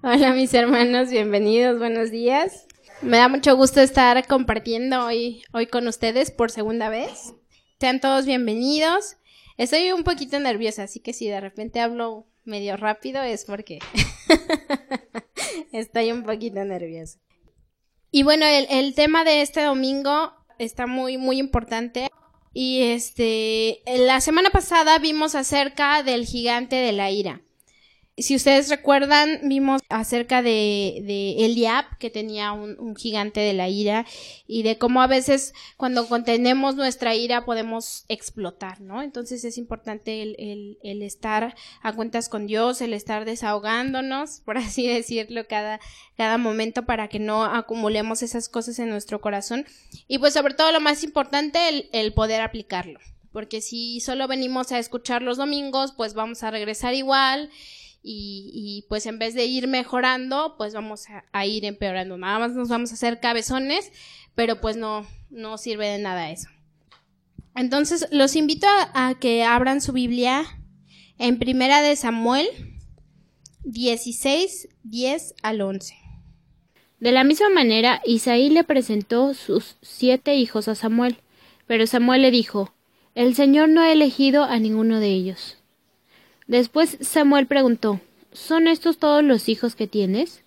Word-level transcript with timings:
Hola 0.00 0.32
mis 0.32 0.54
hermanos, 0.54 1.10
bienvenidos, 1.10 1.76
buenos 1.76 2.12
días. 2.12 2.68
Me 3.02 3.16
da 3.16 3.26
mucho 3.26 3.56
gusto 3.56 3.80
estar 3.80 4.24
compartiendo 4.28 5.04
hoy, 5.04 5.42
hoy 5.52 5.66
con 5.66 5.88
ustedes 5.88 6.30
por 6.30 6.52
segunda 6.52 6.88
vez. 6.88 7.34
Sean 7.80 8.00
todos 8.00 8.24
bienvenidos. 8.24 9.16
Estoy 9.56 9.90
un 9.90 10.04
poquito 10.04 10.38
nerviosa, 10.38 10.84
así 10.84 11.00
que 11.00 11.12
si 11.12 11.26
de 11.26 11.40
repente 11.40 11.80
hablo 11.80 12.28
medio 12.44 12.76
rápido 12.76 13.22
es 13.22 13.44
porque 13.44 13.80
estoy 15.72 16.12
un 16.12 16.22
poquito 16.22 16.64
nerviosa. 16.64 17.18
Y 18.12 18.22
bueno, 18.22 18.46
el, 18.46 18.68
el 18.70 18.94
tema 18.94 19.24
de 19.24 19.42
este 19.42 19.62
domingo 19.64 20.32
está 20.60 20.86
muy, 20.86 21.18
muy 21.18 21.38
importante. 21.40 22.08
Y 22.54 22.82
este, 22.82 23.82
la 23.84 24.20
semana 24.20 24.50
pasada 24.50 25.00
vimos 25.00 25.34
acerca 25.34 26.04
del 26.04 26.24
gigante 26.24 26.76
de 26.76 26.92
la 26.92 27.10
ira. 27.10 27.42
Si 28.18 28.34
ustedes 28.34 28.68
recuerdan, 28.68 29.40
vimos 29.44 29.80
acerca 29.88 30.42
de, 30.42 31.02
de 31.06 31.44
Eliab, 31.44 31.98
que 31.98 32.10
tenía 32.10 32.52
un, 32.52 32.96
gigante 32.96 33.40
de 33.40 33.52
la 33.52 33.68
ira, 33.68 34.06
y 34.46 34.62
de 34.62 34.76
cómo 34.76 35.02
a 35.02 35.06
veces 35.06 35.54
cuando 35.76 36.08
contenemos 36.08 36.74
nuestra 36.74 37.14
ira 37.14 37.44
podemos 37.44 38.04
explotar, 38.08 38.80
¿no? 38.80 39.02
Entonces 39.02 39.44
es 39.44 39.56
importante 39.56 40.22
el, 40.22 40.34
el, 40.38 40.78
el 40.82 41.02
estar 41.02 41.54
a 41.82 41.92
cuentas 41.92 42.28
con 42.28 42.46
Dios, 42.46 42.80
el 42.80 42.92
estar 42.92 43.24
desahogándonos, 43.24 44.40
por 44.44 44.58
así 44.58 44.86
decirlo, 44.86 45.46
cada, 45.46 45.78
cada 46.16 46.38
momento 46.38 46.86
para 46.86 47.08
que 47.08 47.20
no 47.20 47.44
acumulemos 47.44 48.22
esas 48.22 48.48
cosas 48.48 48.78
en 48.78 48.88
nuestro 48.88 49.20
corazón. 49.20 49.64
Y 50.08 50.18
pues 50.18 50.34
sobre 50.34 50.54
todo 50.54 50.72
lo 50.72 50.80
más 50.80 51.04
importante, 51.04 51.68
el, 51.68 51.88
el 51.92 52.12
poder 52.12 52.40
aplicarlo. 52.40 52.98
Porque 53.32 53.60
si 53.60 54.00
solo 54.00 54.26
venimos 54.26 54.72
a 54.72 54.78
escuchar 54.78 55.22
los 55.22 55.36
domingos, 55.36 55.92
pues 55.92 56.14
vamos 56.14 56.42
a 56.42 56.50
regresar 56.50 56.94
igual 56.94 57.50
y, 58.02 58.86
pues 58.88 59.06
en 59.06 59.18
vez 59.18 59.34
de 59.34 59.44
ir 59.46 59.66
mejorando, 59.66 60.54
pues 60.56 60.74
vamos 60.74 61.06
a, 61.32 61.46
ir 61.46 61.64
empeorando. 61.64 62.16
Nada 62.16 62.38
más 62.38 62.52
nos 62.52 62.68
vamos 62.68 62.90
a 62.90 62.94
hacer 62.94 63.20
cabezones, 63.20 63.92
pero 64.34 64.60
pues 64.60 64.76
no, 64.76 65.06
no 65.30 65.58
sirve 65.58 65.88
de 65.88 65.98
nada 65.98 66.30
eso. 66.30 66.48
Entonces, 67.54 68.06
los 68.10 68.36
invito 68.36 68.66
a, 68.94 69.14
que 69.20 69.44
abran 69.44 69.80
su 69.80 69.92
Biblia 69.92 70.44
en 71.18 71.38
Primera 71.38 71.82
de 71.82 71.96
Samuel 71.96 72.46
16, 73.64 74.68
10 74.84 75.34
al 75.42 75.60
11. 75.60 75.94
De 77.00 77.12
la 77.12 77.24
misma 77.24 77.48
manera, 77.50 78.00
Isaí 78.04 78.48
le 78.48 78.64
presentó 78.64 79.34
sus 79.34 79.76
siete 79.82 80.36
hijos 80.36 80.68
a 80.68 80.74
Samuel, 80.74 81.18
pero 81.66 81.86
Samuel 81.86 82.22
le 82.22 82.30
dijo, 82.30 82.72
El 83.14 83.34
Señor 83.34 83.68
no 83.68 83.82
ha 83.82 83.92
elegido 83.92 84.44
a 84.44 84.58
ninguno 84.58 84.98
de 84.98 85.08
ellos. 85.08 85.57
Después 86.48 86.96
Samuel 87.02 87.46
preguntó 87.46 88.00
¿Son 88.32 88.66
estos 88.68 88.98
todos 88.98 89.22
los 89.22 89.48
hijos 89.48 89.76
que 89.76 89.86
tienes? 89.86 90.42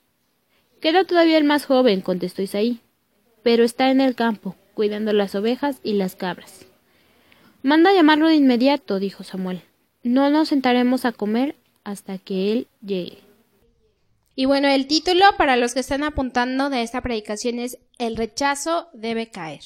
Queda 0.81 1.03
todavía 1.03 1.37
el 1.37 1.43
más 1.43 1.65
joven, 1.65 2.01
contestó 2.01 2.41
Isaí, 2.41 2.79
pero 3.43 3.63
está 3.63 3.91
en 3.91 4.01
el 4.01 4.15
campo, 4.15 4.55
cuidando 4.73 5.13
las 5.13 5.35
ovejas 5.35 5.79
y 5.83 5.93
las 5.93 6.15
cabras. 6.15 6.65
Manda 7.63 7.93
llamarlo 7.93 8.27
de 8.27 8.35
inmediato, 8.35 8.99
dijo 8.99 9.23
Samuel. 9.23 9.61
No 10.03 10.29
nos 10.31 10.49
sentaremos 10.49 11.05
a 11.05 11.11
comer 11.11 11.55
hasta 11.83 12.17
que 12.17 12.51
él 12.51 12.67
llegue. 12.83 13.19
Y 14.35 14.45
bueno, 14.45 14.67
el 14.69 14.87
título 14.87 15.25
para 15.37 15.55
los 15.55 15.75
que 15.75 15.81
están 15.81 16.03
apuntando 16.03 16.71
de 16.71 16.81
esta 16.81 17.01
predicación 17.01 17.59
es 17.59 17.77
El 17.99 18.15
rechazo 18.15 18.89
debe 18.93 19.29
caer. 19.29 19.61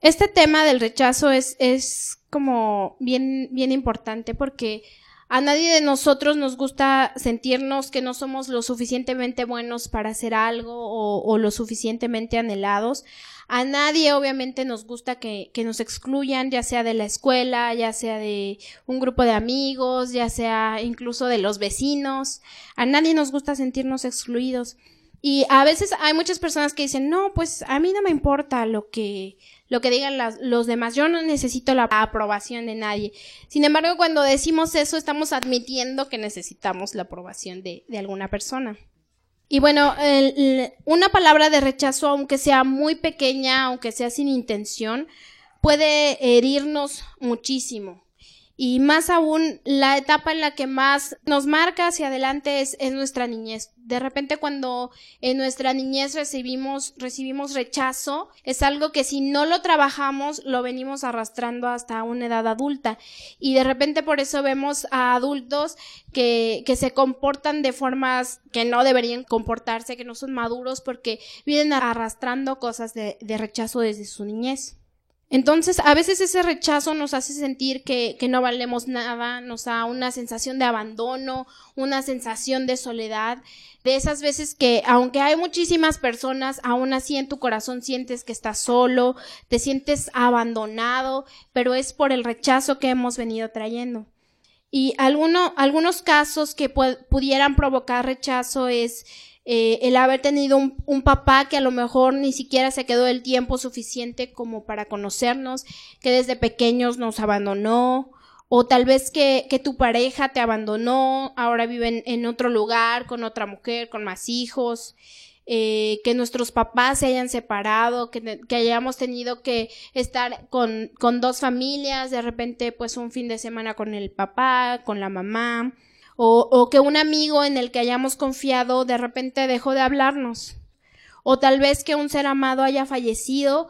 Este 0.00 0.26
tema 0.26 0.64
del 0.64 0.80
rechazo 0.80 1.30
es, 1.30 1.56
es 1.60 2.18
como 2.34 2.96
bien, 2.98 3.48
bien 3.52 3.70
importante 3.70 4.34
porque 4.34 4.82
a 5.28 5.40
nadie 5.40 5.72
de 5.72 5.80
nosotros 5.80 6.36
nos 6.36 6.56
gusta 6.56 7.12
sentirnos 7.14 7.92
que 7.92 8.02
no 8.02 8.12
somos 8.12 8.48
lo 8.48 8.60
suficientemente 8.60 9.44
buenos 9.44 9.86
para 9.86 10.10
hacer 10.10 10.34
algo 10.34 11.22
o, 11.22 11.38
lo 11.38 11.52
suficientemente 11.52 12.36
anhelados. 12.36 13.04
A 13.46 13.64
nadie 13.64 14.14
obviamente 14.14 14.64
nos 14.64 14.84
gusta 14.84 15.20
que, 15.20 15.52
que, 15.54 15.62
nos 15.62 15.78
excluyan, 15.78 16.50
ya 16.50 16.64
sea 16.64 16.82
de 16.82 16.94
la 16.94 17.04
escuela, 17.04 17.72
ya 17.72 17.92
sea 17.92 18.18
de 18.18 18.58
un 18.86 18.98
grupo 18.98 19.22
de 19.22 19.30
amigos, 19.30 20.10
ya 20.10 20.28
sea 20.28 20.80
incluso 20.82 21.26
de 21.26 21.38
los 21.38 21.58
vecinos. 21.58 22.40
A 22.74 22.84
nadie 22.84 23.14
nos 23.14 23.30
gusta 23.30 23.54
sentirnos 23.54 24.04
excluidos. 24.04 24.76
Y 25.26 25.46
a 25.48 25.64
veces 25.64 25.94
hay 26.00 26.12
muchas 26.12 26.38
personas 26.38 26.74
que 26.74 26.82
dicen, 26.82 27.08
no, 27.08 27.32
pues 27.32 27.64
a 27.66 27.80
mí 27.80 27.94
no 27.94 28.02
me 28.02 28.10
importa 28.10 28.66
lo 28.66 28.90
que, 28.90 29.38
lo 29.68 29.80
que 29.80 29.88
digan 29.88 30.18
los 30.42 30.66
demás, 30.66 30.94
yo 30.94 31.08
no 31.08 31.22
necesito 31.22 31.74
la 31.74 31.84
aprobación 31.84 32.66
de 32.66 32.74
nadie. 32.74 33.14
Sin 33.48 33.64
embargo, 33.64 33.96
cuando 33.96 34.20
decimos 34.20 34.74
eso, 34.74 34.98
estamos 34.98 35.32
admitiendo 35.32 36.10
que 36.10 36.18
necesitamos 36.18 36.94
la 36.94 37.04
aprobación 37.04 37.62
de, 37.62 37.86
de 37.88 37.96
alguna 37.96 38.28
persona. 38.28 38.76
Y 39.48 39.60
bueno, 39.60 39.94
una 40.84 41.08
palabra 41.08 41.48
de 41.48 41.62
rechazo, 41.62 42.08
aunque 42.08 42.36
sea 42.36 42.62
muy 42.62 42.94
pequeña, 42.94 43.64
aunque 43.64 43.92
sea 43.92 44.10
sin 44.10 44.28
intención, 44.28 45.08
puede 45.62 46.18
herirnos 46.36 47.02
muchísimo. 47.18 48.03
Y 48.56 48.78
más 48.78 49.10
aún, 49.10 49.60
la 49.64 49.98
etapa 49.98 50.30
en 50.30 50.40
la 50.40 50.52
que 50.54 50.68
más 50.68 51.16
nos 51.24 51.46
marca 51.46 51.88
hacia 51.88 52.06
adelante 52.06 52.60
es, 52.60 52.76
nuestra 52.92 53.26
niñez. 53.26 53.72
De 53.76 53.98
repente 53.98 54.36
cuando 54.36 54.92
en 55.20 55.38
nuestra 55.38 55.74
niñez 55.74 56.14
recibimos, 56.14 56.94
recibimos 56.96 57.54
rechazo, 57.54 58.28
es 58.44 58.62
algo 58.62 58.92
que 58.92 59.02
si 59.02 59.20
no 59.20 59.44
lo 59.44 59.60
trabajamos, 59.60 60.44
lo 60.44 60.62
venimos 60.62 61.02
arrastrando 61.02 61.66
hasta 61.66 62.04
una 62.04 62.26
edad 62.26 62.46
adulta. 62.46 62.96
Y 63.40 63.54
de 63.54 63.64
repente 63.64 64.04
por 64.04 64.20
eso 64.20 64.42
vemos 64.44 64.86
a 64.92 65.16
adultos 65.16 65.76
que, 66.12 66.62
que 66.64 66.76
se 66.76 66.92
comportan 66.92 67.62
de 67.62 67.72
formas 67.72 68.40
que 68.52 68.64
no 68.64 68.84
deberían 68.84 69.24
comportarse, 69.24 69.96
que 69.96 70.04
no 70.04 70.14
son 70.14 70.32
maduros 70.32 70.80
porque 70.80 71.18
vienen 71.44 71.72
arrastrando 71.72 72.60
cosas 72.60 72.94
de, 72.94 73.18
de 73.20 73.36
rechazo 73.36 73.80
desde 73.80 74.04
su 74.04 74.24
niñez. 74.24 74.76
Entonces, 75.30 75.80
a 75.80 75.94
veces 75.94 76.20
ese 76.20 76.42
rechazo 76.42 76.94
nos 76.94 77.14
hace 77.14 77.32
sentir 77.32 77.82
que, 77.82 78.16
no 78.28 78.42
valemos 78.42 78.86
nada, 78.86 79.40
nos 79.40 79.64
da 79.64 79.84
una 79.84 80.10
sensación 80.10 80.58
de 80.58 80.66
abandono, 80.66 81.46
una 81.74 82.02
sensación 82.02 82.66
de 82.66 82.76
soledad, 82.76 83.42
de 83.82 83.96
esas 83.96 84.22
veces 84.22 84.54
que, 84.54 84.82
aunque 84.86 85.20
hay 85.20 85.36
muchísimas 85.36 85.98
personas, 85.98 86.60
aún 86.62 86.92
así 86.92 87.16
en 87.16 87.28
tu 87.28 87.38
corazón 87.38 87.82
sientes 87.82 88.22
que 88.22 88.32
estás 88.32 88.58
solo, 88.58 89.16
te 89.48 89.58
sientes 89.58 90.10
abandonado, 90.12 91.24
pero 91.52 91.74
es 91.74 91.92
por 91.92 92.12
el 92.12 92.24
rechazo 92.24 92.78
que 92.78 92.90
hemos 92.90 93.16
venido 93.16 93.50
trayendo. 93.50 94.06
Y 94.70 94.94
alguno, 94.98 95.54
algunos 95.56 96.02
casos 96.02 96.54
que 96.54 96.68
pudieran 96.68 97.54
provocar 97.54 98.04
rechazo 98.04 98.68
es 98.68 99.06
eh, 99.46 99.78
el 99.82 99.96
haber 99.96 100.22
tenido 100.22 100.56
un, 100.56 101.02
papá 101.02 101.48
que 101.48 101.58
a 101.58 101.60
lo 101.60 101.70
mejor 101.70 102.14
ni 102.14 102.32
siquiera 102.32 102.70
se 102.70 102.86
quedó 102.86 103.06
el 103.06 103.22
tiempo 103.22 103.58
suficiente 103.58 104.32
como 104.32 104.64
para 104.64 104.86
conocernos, 104.86 105.64
que 106.00 106.10
desde 106.10 106.36
pequeños 106.36 106.96
nos 106.96 107.20
abandonó, 107.20 108.10
o 108.48 108.66
tal 108.66 108.84
vez 108.86 109.10
que, 109.10 109.46
que 109.50 109.58
tu 109.58 109.76
pareja 109.76 110.30
te 110.30 110.40
abandonó, 110.40 111.34
ahora 111.36 111.66
viven 111.66 112.02
en 112.06 112.24
otro 112.24 112.48
lugar, 112.48 113.06
con 113.06 113.22
otra 113.22 113.46
mujer, 113.46 113.90
con 113.90 114.04
más 114.04 114.28
hijos. 114.28 114.96
Eh, 115.46 116.00
que 116.04 116.14
nuestros 116.14 116.52
papás 116.52 117.00
se 117.00 117.06
hayan 117.06 117.28
separado, 117.28 118.10
que, 118.10 118.40
que 118.48 118.56
hayamos 118.56 118.96
tenido 118.96 119.42
que 119.42 119.68
estar 119.92 120.48
con, 120.48 120.90
con 120.98 121.20
dos 121.20 121.40
familias, 121.40 122.10
de 122.10 122.22
repente 122.22 122.72
pues 122.72 122.96
un 122.96 123.10
fin 123.10 123.28
de 123.28 123.36
semana 123.36 123.74
con 123.74 123.92
el 123.92 124.10
papá, 124.10 124.80
con 124.86 125.00
la 125.00 125.10
mamá, 125.10 125.74
o, 126.16 126.68
que 126.70 126.80
un 126.80 126.96
amigo 126.96 127.44
en 127.44 127.56
el 127.56 127.70
que 127.70 127.80
hayamos 127.80 128.16
confiado 128.16 128.84
de 128.84 128.98
repente 128.98 129.46
dejó 129.46 129.72
de 129.72 129.80
hablarnos, 129.80 130.56
o 131.22 131.38
tal 131.38 131.58
vez 131.58 131.84
que 131.84 131.94
un 131.94 132.08
ser 132.08 132.26
amado 132.26 132.62
haya 132.62 132.86
fallecido 132.86 133.68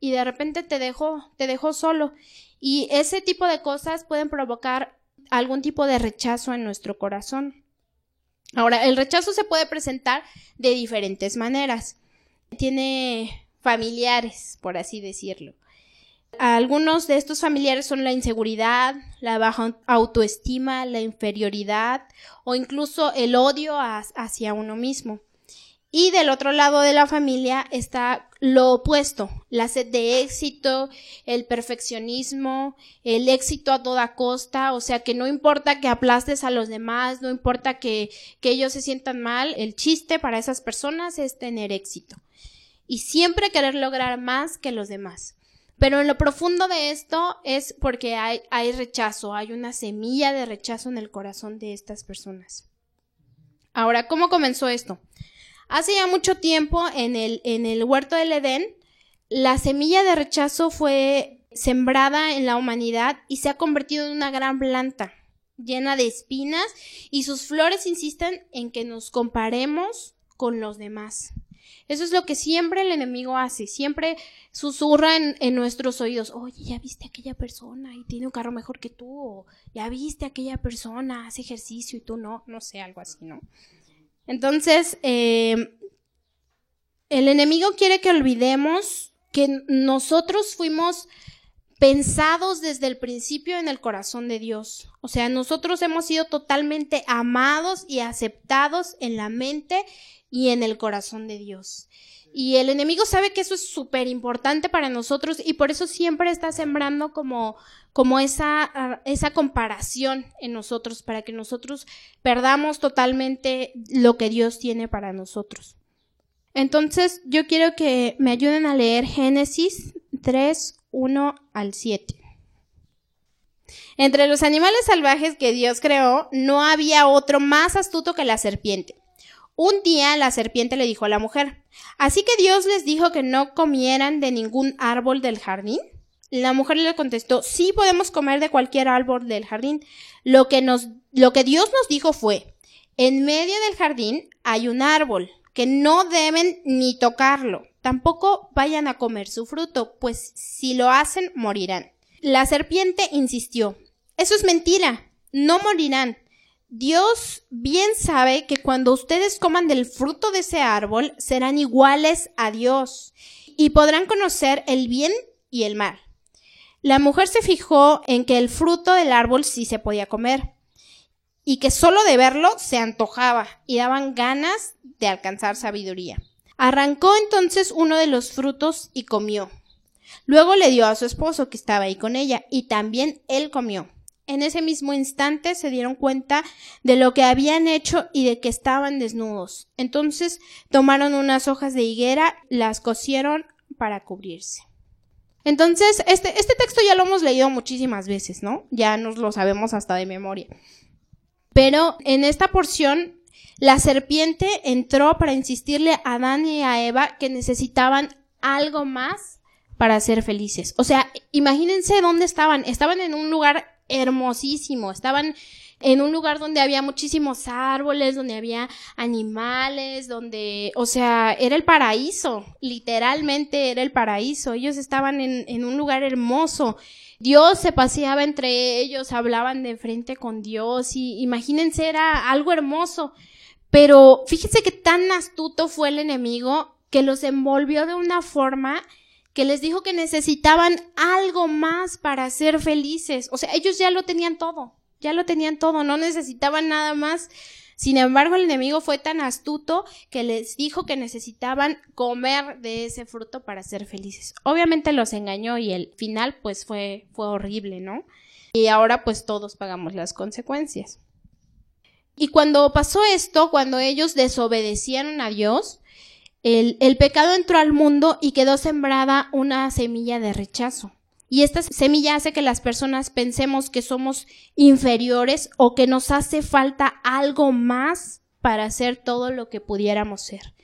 y 0.00 0.10
de 0.12 0.24
repente 0.24 0.62
te 0.62 0.78
dejó, 0.78 1.32
te 1.36 1.46
dejó 1.46 1.72
solo. 1.72 2.12
Y 2.60 2.88
ese 2.90 3.20
tipo 3.20 3.46
de 3.46 3.62
cosas 3.62 4.04
pueden 4.04 4.28
provocar 4.28 4.96
algún 5.30 5.62
tipo 5.62 5.86
de 5.86 5.98
rechazo 5.98 6.52
en 6.52 6.64
nuestro 6.64 6.98
corazón. 6.98 7.64
Ahora, 8.54 8.84
el 8.84 8.96
rechazo 8.96 9.32
se 9.32 9.44
puede 9.44 9.66
presentar 9.66 10.22
de 10.58 10.70
diferentes 10.70 11.36
maneras. 11.36 11.96
Tiene 12.56 13.48
familiares, 13.60 14.58
por 14.60 14.76
así 14.76 15.00
decirlo. 15.00 15.54
Algunos 16.38 17.06
de 17.06 17.16
estos 17.16 17.40
familiares 17.40 17.86
son 17.86 18.04
la 18.04 18.12
inseguridad, 18.12 18.94
la 19.20 19.38
baja 19.38 19.76
autoestima, 19.86 20.86
la 20.86 21.00
inferioridad 21.00 22.02
o 22.44 22.54
incluso 22.54 23.12
el 23.14 23.34
odio 23.34 23.76
hacia 23.78 24.54
uno 24.54 24.76
mismo. 24.76 25.20
Y 25.96 26.10
del 26.10 26.28
otro 26.28 26.50
lado 26.50 26.80
de 26.80 26.92
la 26.92 27.06
familia 27.06 27.66
está 27.70 28.28
lo 28.40 28.72
opuesto, 28.72 29.30
la 29.48 29.68
sed 29.68 29.92
de 29.92 30.22
éxito, 30.22 30.90
el 31.24 31.46
perfeccionismo, 31.46 32.76
el 33.04 33.28
éxito 33.28 33.72
a 33.72 33.84
toda 33.84 34.16
costa, 34.16 34.72
o 34.72 34.80
sea 34.80 35.04
que 35.04 35.14
no 35.14 35.28
importa 35.28 35.78
que 35.78 35.86
aplastes 35.86 36.42
a 36.42 36.50
los 36.50 36.66
demás, 36.66 37.22
no 37.22 37.30
importa 37.30 37.78
que, 37.78 38.10
ellos 38.42 38.72
se 38.72 38.82
sientan 38.82 39.22
mal, 39.22 39.54
el 39.56 39.76
chiste 39.76 40.18
para 40.18 40.38
esas 40.38 40.60
personas 40.60 41.20
es 41.20 41.38
tener 41.38 41.70
éxito. 41.70 42.16
Y 42.88 42.98
siempre 42.98 43.50
querer 43.50 43.76
lograr 43.76 44.20
más 44.20 44.58
que 44.58 44.72
los 44.72 44.88
demás. 44.88 45.33
Pero 45.78 46.00
en 46.00 46.06
lo 46.06 46.16
profundo 46.16 46.68
de 46.68 46.90
esto 46.90 47.36
es 47.44 47.74
porque 47.80 48.14
hay, 48.14 48.72
rechazo, 48.72 49.34
hay 49.34 49.52
una 49.52 49.72
semilla 49.72 50.32
de 50.32 50.46
rechazo 50.46 50.88
en 50.88 50.98
el 50.98 51.10
corazón 51.10 51.58
de 51.58 51.72
estas 51.72 52.04
personas. 52.04 52.70
Ahora, 53.72 54.06
¿cómo 54.06 54.28
comenzó 54.28 54.68
esto? 54.68 55.00
Hace 55.68 55.94
ya 55.94 56.06
mucho 56.06 56.36
tiempo 56.36 56.84
en 56.94 57.16
el, 57.16 57.40
en 57.44 57.66
el 57.66 57.82
huerto 57.84 58.14
del 58.16 58.32
Edén, 58.32 58.76
la 59.28 59.58
semilla 59.58 60.04
de 60.04 60.14
rechazo 60.14 60.70
fue 60.70 61.44
sembrada 61.52 62.36
en 62.36 62.46
la 62.46 62.56
humanidad 62.56 63.18
y 63.28 63.38
se 63.38 63.48
ha 63.48 63.56
convertido 63.56 64.06
en 64.06 64.12
una 64.12 64.30
gran 64.30 64.58
planta 64.58 65.12
llena 65.56 65.96
de 65.96 66.06
espinas 66.06 66.66
y 67.10 67.24
sus 67.24 67.46
flores 67.46 67.86
insisten 67.86 68.46
en 68.52 68.70
que 68.70 68.84
nos 68.84 69.10
comparemos 69.10 70.14
con 70.36 70.60
los 70.60 70.78
demás. 70.78 71.32
Eso 71.88 72.04
es 72.04 72.12
lo 72.12 72.24
que 72.24 72.34
siempre 72.34 72.82
el 72.82 72.92
enemigo 72.92 73.36
hace, 73.36 73.66
siempre 73.66 74.16
susurra 74.52 75.16
en, 75.16 75.54
nuestros 75.54 76.00
oídos, 76.00 76.30
oye, 76.30 76.64
ya 76.64 76.78
viste 76.78 77.04
a 77.04 77.08
aquella 77.08 77.34
persona 77.34 77.94
y 77.94 78.04
tiene 78.04 78.26
un 78.26 78.32
carro 78.32 78.52
mejor 78.52 78.78
que 78.78 78.90
tú, 78.90 79.06
o 79.06 79.46
ya 79.74 79.88
viste 79.88 80.24
a 80.24 80.28
aquella 80.28 80.56
persona, 80.56 81.26
hace 81.26 81.42
ejercicio 81.42 81.98
y 81.98 82.02
tú 82.02 82.16
no, 82.16 82.42
no 82.46 82.60
sé, 82.60 82.80
algo 82.80 83.00
así, 83.00 83.18
¿no? 83.20 83.40
Entonces, 84.26 84.98
eh, 85.02 85.76
el 87.10 87.28
enemigo 87.28 87.70
quiere 87.76 88.00
que 88.00 88.10
olvidemos 88.10 89.12
que 89.32 89.62
nosotros 89.68 90.54
fuimos 90.54 91.08
pensados 91.84 92.62
desde 92.62 92.86
el 92.86 92.96
principio 92.96 93.58
en 93.58 93.68
el 93.68 93.78
corazón 93.78 94.26
de 94.26 94.38
Dios. 94.38 94.88
O 95.02 95.08
sea, 95.08 95.28
nosotros 95.28 95.82
hemos 95.82 96.06
sido 96.06 96.24
totalmente 96.24 97.04
amados 97.06 97.84
y 97.86 98.00
aceptados 98.00 98.96
en 99.00 99.18
la 99.18 99.28
mente 99.28 99.84
y 100.30 100.48
en 100.48 100.62
el 100.62 100.78
corazón 100.78 101.28
de 101.28 101.36
Dios. 101.36 101.90
Y 102.32 102.56
el 102.56 102.70
enemigo 102.70 103.04
sabe 103.04 103.34
que 103.34 103.42
eso 103.42 103.54
es 103.54 103.68
súper 103.68 104.08
importante 104.08 104.70
para 104.70 104.88
nosotros 104.88 105.42
y 105.44 105.52
por 105.52 105.70
eso 105.70 105.86
siempre 105.86 106.30
está 106.30 106.52
sembrando 106.52 107.12
como, 107.12 107.54
como 107.92 108.18
esa, 108.18 108.62
ah, 108.62 109.02
esa 109.04 109.32
comparación 109.32 110.24
en 110.40 110.54
nosotros, 110.54 111.02
para 111.02 111.20
que 111.20 111.32
nosotros 111.32 111.86
perdamos 112.22 112.78
totalmente 112.78 113.74
lo 113.90 114.16
que 114.16 114.30
Dios 114.30 114.58
tiene 114.58 114.88
para 114.88 115.12
nosotros. 115.12 115.76
Entonces, 116.54 117.20
yo 117.26 117.46
quiero 117.46 117.76
que 117.76 118.16
me 118.18 118.30
ayuden 118.30 118.64
a 118.64 118.74
leer 118.74 119.04
Génesis 119.04 119.92
3, 120.22 120.76
1 120.94 121.34
al 121.52 121.74
7. 121.74 122.14
Entre 123.96 124.28
los 124.28 124.42
animales 124.42 124.84
salvajes 124.86 125.36
que 125.36 125.52
Dios 125.52 125.80
creó, 125.80 126.28
no 126.32 126.62
había 126.62 127.08
otro 127.08 127.40
más 127.40 127.76
astuto 127.76 128.14
que 128.14 128.24
la 128.24 128.38
serpiente. 128.38 128.96
Un 129.56 129.72
día 129.84 130.16
la 130.16 130.30
serpiente 130.30 130.76
le 130.76 130.86
dijo 130.86 131.04
a 131.04 131.08
la 131.08 131.18
mujer, 131.18 131.62
¿así 131.98 132.22
que 132.22 132.42
Dios 132.42 132.66
les 132.66 132.84
dijo 132.84 133.12
que 133.12 133.22
no 133.22 133.54
comieran 133.54 134.20
de 134.20 134.32
ningún 134.32 134.74
árbol 134.78 135.20
del 135.20 135.38
jardín? 135.38 135.80
La 136.30 136.52
mujer 136.52 136.76
le 136.76 136.94
contestó, 136.94 137.42
sí 137.42 137.72
podemos 137.74 138.10
comer 138.10 138.40
de 138.40 138.50
cualquier 138.50 138.88
árbol 138.88 139.28
del 139.28 139.46
jardín. 139.46 139.84
Lo 140.24 140.48
que 140.48 140.62
nos, 140.62 140.88
lo 141.12 141.32
que 141.32 141.44
Dios 141.44 141.66
nos 141.66 141.88
dijo 141.88 142.12
fue, 142.12 142.54
en 142.96 143.24
medio 143.24 143.54
del 143.68 143.76
jardín 143.76 144.28
hay 144.42 144.68
un 144.68 144.82
árbol, 144.82 145.30
que 145.52 145.66
no 145.66 146.04
deben 146.04 146.60
ni 146.64 146.98
tocarlo. 146.98 147.62
Tampoco 147.84 148.48
vayan 148.54 148.88
a 148.88 148.96
comer 148.96 149.28
su 149.28 149.44
fruto, 149.44 149.98
pues 149.98 150.32
si 150.34 150.72
lo 150.72 150.88
hacen 150.88 151.30
morirán. 151.34 151.92
La 152.22 152.46
serpiente 152.46 153.10
insistió, 153.12 153.76
eso 154.16 154.34
es 154.34 154.42
mentira, 154.42 155.12
no 155.32 155.58
morirán. 155.58 156.16
Dios 156.70 157.42
bien 157.50 157.90
sabe 157.94 158.46
que 158.46 158.56
cuando 158.56 158.90
ustedes 158.90 159.38
coman 159.38 159.68
del 159.68 159.84
fruto 159.84 160.30
de 160.30 160.38
ese 160.38 160.62
árbol 160.62 161.12
serán 161.18 161.58
iguales 161.58 162.30
a 162.38 162.50
Dios 162.50 163.12
y 163.48 163.68
podrán 163.68 164.06
conocer 164.06 164.64
el 164.66 164.88
bien 164.88 165.12
y 165.50 165.64
el 165.64 165.74
mal. 165.74 166.00
La 166.80 166.98
mujer 166.98 167.28
se 167.28 167.42
fijó 167.42 168.00
en 168.06 168.24
que 168.24 168.38
el 168.38 168.48
fruto 168.48 168.94
del 168.94 169.12
árbol 169.12 169.44
sí 169.44 169.66
se 169.66 169.78
podía 169.78 170.06
comer 170.06 170.54
y 171.44 171.58
que 171.58 171.70
solo 171.70 172.02
de 172.04 172.16
verlo 172.16 172.48
se 172.56 172.78
antojaba 172.78 173.46
y 173.66 173.76
daban 173.76 174.14
ganas 174.14 174.72
de 174.82 175.08
alcanzar 175.08 175.54
sabiduría. 175.54 176.16
Arrancó 176.66 177.12
entonces 177.22 177.74
uno 177.76 177.98
de 177.98 178.06
los 178.06 178.32
frutos 178.32 178.88
y 178.94 179.04
comió. 179.04 179.50
Luego 180.24 180.56
le 180.56 180.70
dio 180.70 180.86
a 180.86 180.94
su 180.94 181.04
esposo 181.04 181.50
que 181.50 181.58
estaba 181.58 181.84
ahí 181.84 181.96
con 181.96 182.16
ella 182.16 182.46
y 182.50 182.68
también 182.68 183.20
él 183.28 183.50
comió. 183.50 183.90
En 184.26 184.40
ese 184.40 184.62
mismo 184.62 184.94
instante 184.94 185.56
se 185.56 185.68
dieron 185.68 185.94
cuenta 185.94 186.42
de 186.82 186.96
lo 186.96 187.12
que 187.12 187.22
habían 187.22 187.68
hecho 187.68 188.06
y 188.14 188.24
de 188.24 188.40
que 188.40 188.48
estaban 188.48 188.98
desnudos. 188.98 189.68
Entonces 189.76 190.40
tomaron 190.70 191.12
unas 191.12 191.48
hojas 191.48 191.74
de 191.74 191.82
higuera, 191.82 192.34
las 192.48 192.80
cosieron 192.80 193.44
para 193.76 194.02
cubrirse. 194.02 194.62
Entonces, 195.44 196.02
este, 196.06 196.40
este 196.40 196.54
texto 196.54 196.80
ya 196.82 196.94
lo 196.94 197.02
hemos 197.02 197.22
leído 197.22 197.50
muchísimas 197.50 198.08
veces, 198.08 198.42
¿no? 198.42 198.66
Ya 198.70 198.96
nos 198.96 199.18
lo 199.18 199.32
sabemos 199.32 199.74
hasta 199.74 199.96
de 199.96 200.06
memoria. 200.06 200.46
Pero 201.52 201.98
en 202.06 202.24
esta 202.24 202.48
porción, 202.48 203.20
la 203.58 203.78
serpiente 203.78 204.48
entró 204.64 205.16
para 205.18 205.32
insistirle 205.32 205.92
a 206.04 206.14
Adán 206.14 206.46
y 206.46 206.62
a 206.62 206.84
Eva 206.86 207.16
que 207.18 207.30
necesitaban 207.30 208.08
algo 208.40 208.84
más 208.84 209.40
para 209.78 209.98
ser 210.00 210.22
felices. 210.22 210.74
O 210.76 210.84
sea, 210.84 211.10
imagínense 211.32 212.00
dónde 212.00 212.24
estaban. 212.24 212.64
Estaban 212.66 213.00
en 213.00 213.14
un 213.14 213.30
lugar 213.30 213.66
hermosísimo, 213.88 214.90
estaban 214.90 215.34
en 215.80 216.00
un 216.00 216.12
lugar 216.12 216.38
donde 216.38 216.60
había 216.60 216.80
muchísimos 216.80 217.46
árboles, 217.46 218.14
donde 218.14 218.36
había 218.36 218.68
animales, 218.96 220.08
donde, 220.08 220.72
o 220.76 220.86
sea, 220.86 221.36
era 221.38 221.56
el 221.56 221.64
paraíso, 221.64 222.46
literalmente 222.60 223.70
era 223.70 223.82
el 223.82 223.92
paraíso. 223.92 224.54
Ellos 224.54 224.76
estaban 224.76 225.20
en, 225.20 225.44
en 225.48 225.64
un 225.64 225.76
lugar 225.76 226.02
hermoso 226.02 226.78
Dios 227.24 227.58
se 227.58 227.72
paseaba 227.72 228.22
entre 228.22 228.80
ellos, 228.80 229.12
hablaban 229.12 229.62
de 229.62 229.78
frente 229.78 230.14
con 230.14 230.42
Dios 230.42 230.94
y 230.94 231.22
imagínense, 231.22 231.88
era 231.88 232.30
algo 232.30 232.52
hermoso. 232.52 233.14
Pero 233.74 234.22
fíjense 234.28 234.62
que 234.62 234.70
tan 234.70 235.10
astuto 235.10 235.66
fue 235.66 235.88
el 235.88 235.98
enemigo 235.98 236.76
que 236.90 237.02
los 237.02 237.24
envolvió 237.24 237.86
de 237.86 237.94
una 237.96 238.22
forma 238.22 238.80
que 239.32 239.44
les 239.44 239.60
dijo 239.60 239.82
que 239.82 239.92
necesitaban 239.92 240.76
algo 240.94 241.48
más 241.48 241.98
para 241.98 242.30
ser 242.30 242.60
felices. 242.60 243.28
O 243.32 243.36
sea, 243.36 243.52
ellos 243.52 243.76
ya 243.76 243.90
lo 243.90 244.04
tenían 244.04 244.38
todo, 244.38 244.76
ya 245.00 245.12
lo 245.12 245.26
tenían 245.26 245.58
todo, 245.58 245.82
no 245.82 245.96
necesitaban 245.96 246.68
nada 246.68 246.94
más. 246.94 247.30
Sin 247.74 247.96
embargo, 247.96 248.36
el 248.36 248.44
enemigo 248.44 248.80
fue 248.80 248.98
tan 248.98 249.20
astuto 249.20 249.84
que 250.08 250.22
les 250.22 250.56
dijo 250.56 250.86
que 250.86 250.96
necesitaban 250.96 251.78
comer 251.96 252.60
de 252.60 252.84
ese 252.84 253.06
fruto 253.06 253.42
para 253.42 253.64
ser 253.64 253.86
felices. 253.86 254.36
Obviamente 254.44 254.92
los 254.92 255.12
engañó 255.12 255.58
y 255.58 255.72
el 255.72 255.92
final 255.96 256.36
pues 256.40 256.64
fue, 256.64 257.08
fue 257.12 257.26
horrible, 257.26 257.80
¿no? 257.80 258.04
Y 258.52 258.68
ahora 258.68 259.02
pues 259.02 259.26
todos 259.26 259.56
pagamos 259.56 259.94
las 259.94 260.12
consecuencias. 260.12 261.00
Y 262.16 262.28
cuando 262.28 262.72
pasó 262.72 263.00
esto, 263.04 263.50
cuando 263.50 263.78
ellos 263.78 264.14
desobedecieron 264.14 265.20
a 265.20 265.30
Dios, 265.30 265.80
el, 266.44 266.96
pecado 266.98 267.34
entró 267.34 267.58
al 267.58 267.72
mundo 267.72 268.18
y 268.20 268.32
quedó 268.32 268.58
sembrada 268.58 269.28
una 269.32 269.70
semilla 269.70 270.20
de 270.20 270.34
rechazo. 270.34 270.92
Y 271.30 271.42
esta 271.42 271.62
semilla 271.62 272.16
hace 272.16 272.32
que 272.32 272.42
las 272.42 272.60
personas 272.60 273.10
pensemos 273.10 273.70
que 273.70 273.80
somos 273.80 274.26
inferiores 274.54 275.50
o 275.56 275.74
que 275.74 275.86
nos 275.86 276.10
hace 276.10 276.42
falta 276.42 276.86
algo 277.02 277.50
más 277.50 278.20
para 278.42 278.64
hacer 278.64 278.96
todo 278.96 279.30
lo 279.30 279.48
que 279.48 279.62
pudiéramos 279.62 280.20
ser. 280.20 280.54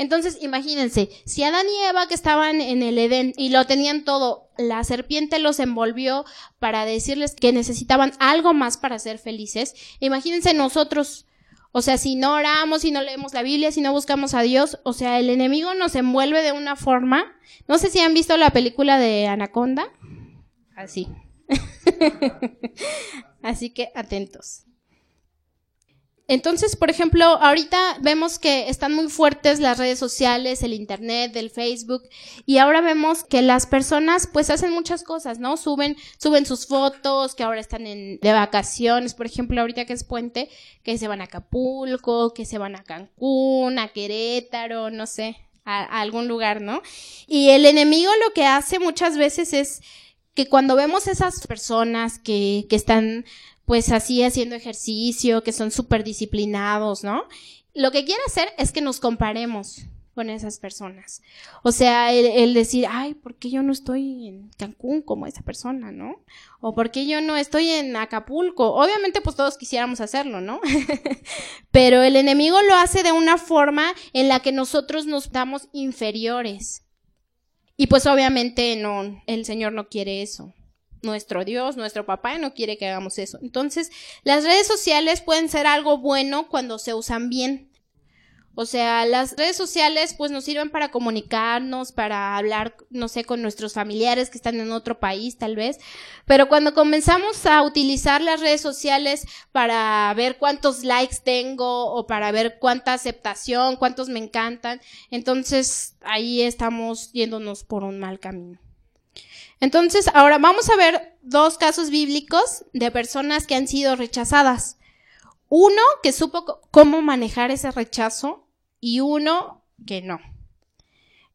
Entonces, 0.00 0.38
imagínense, 0.40 1.10
si 1.26 1.42
Adán 1.42 1.66
y 1.66 1.84
Eva 1.84 2.08
que 2.08 2.14
estaban 2.14 2.62
en 2.62 2.82
el 2.82 2.96
Edén 2.96 3.34
y 3.36 3.50
lo 3.50 3.66
tenían 3.66 4.02
todo, 4.02 4.48
la 4.56 4.82
serpiente 4.82 5.38
los 5.38 5.60
envolvió 5.60 6.24
para 6.58 6.86
decirles 6.86 7.34
que 7.34 7.52
necesitaban 7.52 8.12
algo 8.18 8.54
más 8.54 8.78
para 8.78 8.98
ser 8.98 9.18
felices, 9.18 9.74
imagínense 10.00 10.54
nosotros, 10.54 11.26
o 11.72 11.82
sea, 11.82 11.98
si 11.98 12.16
no 12.16 12.32
oramos, 12.32 12.80
si 12.80 12.92
no 12.92 13.02
leemos 13.02 13.34
la 13.34 13.42
Biblia, 13.42 13.72
si 13.72 13.82
no 13.82 13.92
buscamos 13.92 14.32
a 14.32 14.40
Dios, 14.40 14.78
o 14.84 14.94
sea, 14.94 15.20
el 15.20 15.28
enemigo 15.28 15.74
nos 15.74 15.94
envuelve 15.94 16.40
de 16.40 16.52
una 16.52 16.76
forma. 16.76 17.36
No 17.68 17.76
sé 17.76 17.90
si 17.90 17.98
han 17.98 18.14
visto 18.14 18.38
la 18.38 18.52
película 18.54 18.98
de 18.98 19.26
Anaconda. 19.26 19.92
Así. 20.76 21.08
Así 23.42 23.68
que 23.68 23.92
atentos. 23.94 24.64
Entonces, 26.30 26.76
por 26.76 26.90
ejemplo, 26.90 27.24
ahorita 27.24 27.98
vemos 28.02 28.38
que 28.38 28.68
están 28.68 28.94
muy 28.94 29.08
fuertes 29.08 29.58
las 29.58 29.78
redes 29.78 29.98
sociales, 29.98 30.62
el 30.62 30.74
internet, 30.74 31.34
el 31.34 31.50
Facebook, 31.50 32.04
y 32.46 32.58
ahora 32.58 32.80
vemos 32.80 33.24
que 33.24 33.42
las 33.42 33.66
personas 33.66 34.28
pues 34.32 34.48
hacen 34.48 34.70
muchas 34.70 35.02
cosas, 35.02 35.40
¿no? 35.40 35.56
Suben, 35.56 35.96
suben 36.18 36.46
sus 36.46 36.68
fotos, 36.68 37.34
que 37.34 37.42
ahora 37.42 37.58
están 37.58 37.84
en, 37.84 38.20
de 38.20 38.32
vacaciones, 38.32 39.14
por 39.14 39.26
ejemplo, 39.26 39.60
ahorita 39.60 39.86
que 39.86 39.92
es 39.92 40.04
puente, 40.04 40.48
que 40.84 40.98
se 40.98 41.08
van 41.08 41.20
a 41.20 41.24
Acapulco, 41.24 42.32
que 42.32 42.46
se 42.46 42.58
van 42.58 42.76
a 42.76 42.84
Cancún, 42.84 43.80
a 43.80 43.88
Querétaro, 43.88 44.88
no 44.90 45.08
sé, 45.08 45.36
a, 45.64 46.00
algún 46.00 46.28
lugar, 46.28 46.60
¿no? 46.60 46.80
Y 47.26 47.48
el 47.48 47.66
enemigo 47.66 48.12
lo 48.24 48.32
que 48.34 48.46
hace 48.46 48.78
muchas 48.78 49.16
veces 49.16 49.52
es 49.52 49.82
que 50.34 50.48
cuando 50.48 50.76
vemos 50.76 51.08
esas 51.08 51.44
personas 51.48 52.20
que, 52.20 52.66
que 52.70 52.76
están 52.76 53.24
pues 53.70 53.92
así 53.92 54.24
haciendo 54.24 54.56
ejercicio, 54.56 55.44
que 55.44 55.52
son 55.52 55.70
súper 55.70 56.02
disciplinados, 56.02 57.04
¿no? 57.04 57.22
Lo 57.72 57.92
que 57.92 58.04
quiere 58.04 58.20
hacer 58.26 58.48
es 58.58 58.72
que 58.72 58.80
nos 58.80 58.98
comparemos. 58.98 59.82
con 60.12 60.28
esas 60.28 60.58
personas. 60.58 61.22
O 61.62 61.70
sea, 61.70 62.12
el, 62.12 62.52
decir, 62.52 62.86
ay, 62.90 63.14
¿por 63.14 63.36
qué 63.36 63.48
yo 63.48 63.62
no 63.62 63.72
estoy 63.72 64.26
en 64.26 64.50
Cancún 64.58 65.02
como 65.02 65.28
esa 65.28 65.42
persona, 65.42 65.92
no? 65.92 66.16
O 66.60 66.74
¿por 66.74 66.90
qué 66.90 67.06
yo 67.06 67.20
no 67.20 67.36
estoy 67.36 67.68
en 67.70 67.94
Acapulco? 67.94 68.74
Obviamente, 68.74 69.20
pues 69.20 69.36
todos 69.36 69.56
quisiéramos 69.56 70.00
hacerlo, 70.00 70.40
¿no? 70.40 70.60
Pero 71.70 72.02
el 72.02 72.16
enemigo 72.16 72.60
lo 72.62 72.74
hace 72.74 73.04
de 73.04 73.12
una 73.12 73.38
forma 73.38 73.92
en 74.12 74.26
la 74.26 74.40
que 74.40 74.50
nosotros 74.50 75.06
nos 75.06 75.30
damos 75.30 75.68
inferiores. 75.72 76.82
Y 77.76 77.86
pues 77.86 78.04
obviamente 78.06 78.74
no, 78.74 79.22
el 79.26 79.44
Señor 79.44 79.72
no 79.72 79.88
quiere 79.88 80.22
eso. 80.22 80.52
Nuestro 81.02 81.44
Dios, 81.44 81.76
nuestro 81.76 82.04
papá 82.04 82.36
no 82.38 82.54
quiere 82.54 82.76
que 82.76 82.88
hagamos 82.88 83.18
eso. 83.18 83.38
Entonces, 83.42 83.90
las 84.22 84.44
redes 84.44 84.66
sociales 84.66 85.20
pueden 85.20 85.48
ser 85.48 85.66
algo 85.66 85.98
bueno 85.98 86.48
cuando 86.48 86.78
se 86.78 86.94
usan 86.94 87.30
bien 87.30 87.70
o 88.56 88.66
sea, 88.66 89.06
las 89.06 89.36
redes 89.36 89.56
sociales 89.56 90.12
pues 90.12 90.30
nos 90.32 90.44
sirven 90.44 90.70
para 90.70 90.90
comunicarnos, 90.90 91.92
para 91.92 92.36
hablar, 92.36 92.76
no 92.90 93.08
sé, 93.08 93.24
con 93.24 93.42
nuestros 93.42 93.72
familiares 93.72 94.28
que 94.28 94.38
están 94.38 94.58
en 94.60 94.72
otro 94.72 94.98
país 94.98 95.38
tal 95.38 95.56
vez, 95.56 95.78
pero 96.26 96.48
cuando 96.48 96.74
comenzamos 96.74 97.46
a 97.46 97.62
utilizar 97.62 98.20
las 98.20 98.40
redes 98.40 98.60
sociales 98.60 99.26
para 99.52 100.12
ver 100.14 100.36
cuántos 100.36 100.82
likes 100.84 101.18
tengo 101.24 101.94
o 101.94 102.06
para 102.06 102.32
ver 102.32 102.58
cuánta 102.58 102.92
aceptación, 102.92 103.76
cuántos 103.76 104.08
me 104.08 104.18
encantan, 104.18 104.80
entonces 105.10 105.96
ahí 106.02 106.42
estamos 106.42 107.12
yéndonos 107.12 107.64
por 107.64 107.84
un 107.84 108.00
mal 108.00 108.18
camino. 108.18 108.58
Entonces, 109.60 110.08
ahora 110.14 110.38
vamos 110.38 110.70
a 110.70 110.76
ver 110.76 111.16
dos 111.22 111.58
casos 111.58 111.90
bíblicos 111.90 112.64
de 112.72 112.90
personas 112.90 113.46
que 113.46 113.54
han 113.54 113.68
sido 113.68 113.96
rechazadas. 113.96 114.78
Uno 115.48 115.82
que 116.02 116.12
supo 116.12 116.60
cómo 116.70 117.02
manejar 117.02 117.50
ese 117.50 117.70
rechazo 117.70 118.46
y 118.80 119.00
uno 119.00 119.62
que 119.86 120.00
no. 120.00 120.20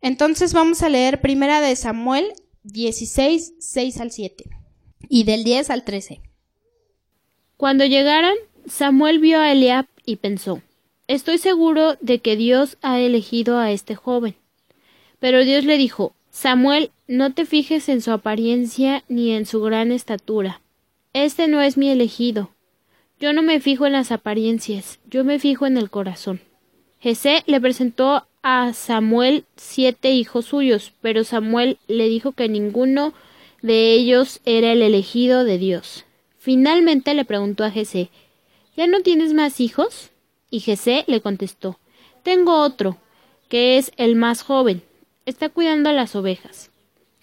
Entonces 0.01 0.53
vamos 0.53 0.82
a 0.84 0.89
leer 0.89 1.22
primera 1.22 1.62
de 1.62 1.75
Samuel 1.75 2.34
16, 2.63 3.53
6 3.60 4.01
al 4.01 4.12
7 4.12 4.46
y 5.10 5.24
del 5.24 5.44
10 5.44 5.70
al 5.70 5.84
13. 5.84 6.22
Cuando 7.58 7.86
llegaron, 7.86 8.36
Samuel 8.67 9.20
vio 9.20 9.39
a 9.39 9.51
Eliab 9.51 9.88
y 10.05 10.17
pensó, 10.17 10.62
Estoy 11.08 11.38
seguro 11.38 11.98
de 12.01 12.20
que 12.20 12.36
Dios 12.36 12.77
ha 12.82 13.00
elegido 13.00 13.60
a 13.60 13.72
este 13.72 13.96
joven. 13.96 14.36
Pero 15.20 15.44
Dios 15.46 15.63
le 15.63 15.77
dijo, 15.77 16.15
Samuel, 16.32 16.91
no 17.08 17.34
te 17.34 17.46
fijes 17.46 17.88
en 17.90 18.02
su 18.02 18.12
apariencia 18.12 19.04
ni 19.08 19.32
en 19.32 19.46
su 19.46 19.62
gran 19.62 19.92
estatura. 19.92 20.62
Este 21.14 21.48
no 21.48 21.62
es 21.62 21.78
mi 21.78 21.90
elegido. 21.90 22.50
Yo 23.20 23.32
no 23.32 23.42
me 23.42 23.60
fijo 23.60 23.86
en 23.86 23.94
las 23.94 24.12
apariencias, 24.12 25.00
yo 25.10 25.24
me 25.24 25.40
fijo 25.40 25.66
en 25.68 25.78
el 25.78 25.90
corazón. 25.90 26.42
Jesé 27.00 27.44
le 27.46 27.62
presentó 27.62 28.26
a 28.42 28.74
Samuel 28.74 29.46
siete 29.56 30.12
hijos 30.12 30.46
suyos, 30.46 30.94
pero 31.02 31.24
Samuel 31.24 31.78
le 31.88 32.10
dijo 32.10 32.32
que 32.32 32.50
ninguno 32.50 33.14
de 33.62 33.94
ellos 33.94 34.42
era 34.46 34.72
el 34.72 34.82
elegido 34.82 35.44
de 35.44 35.58
Dios. 35.58 36.06
Finalmente 36.38 37.14
le 37.14 37.26
preguntó 37.26 37.64
a 37.64 37.72
Jesé 37.72 38.10
¿Ya 38.76 38.88
no 38.88 39.02
tienes 39.02 39.34
más 39.34 39.62
hijos? 39.62 40.10
Y 40.50 40.60
Jesé 40.60 41.06
le 41.08 41.22
contestó 41.22 41.80
Tengo 42.24 42.62
otro, 42.62 42.98
que 43.48 43.78
es 43.78 43.92
el 43.98 44.16
más 44.16 44.42
joven. 44.42 44.82
Está 45.26 45.50
cuidando 45.50 45.90
a 45.90 45.94
las 45.94 46.16
ovejas. 46.16 46.72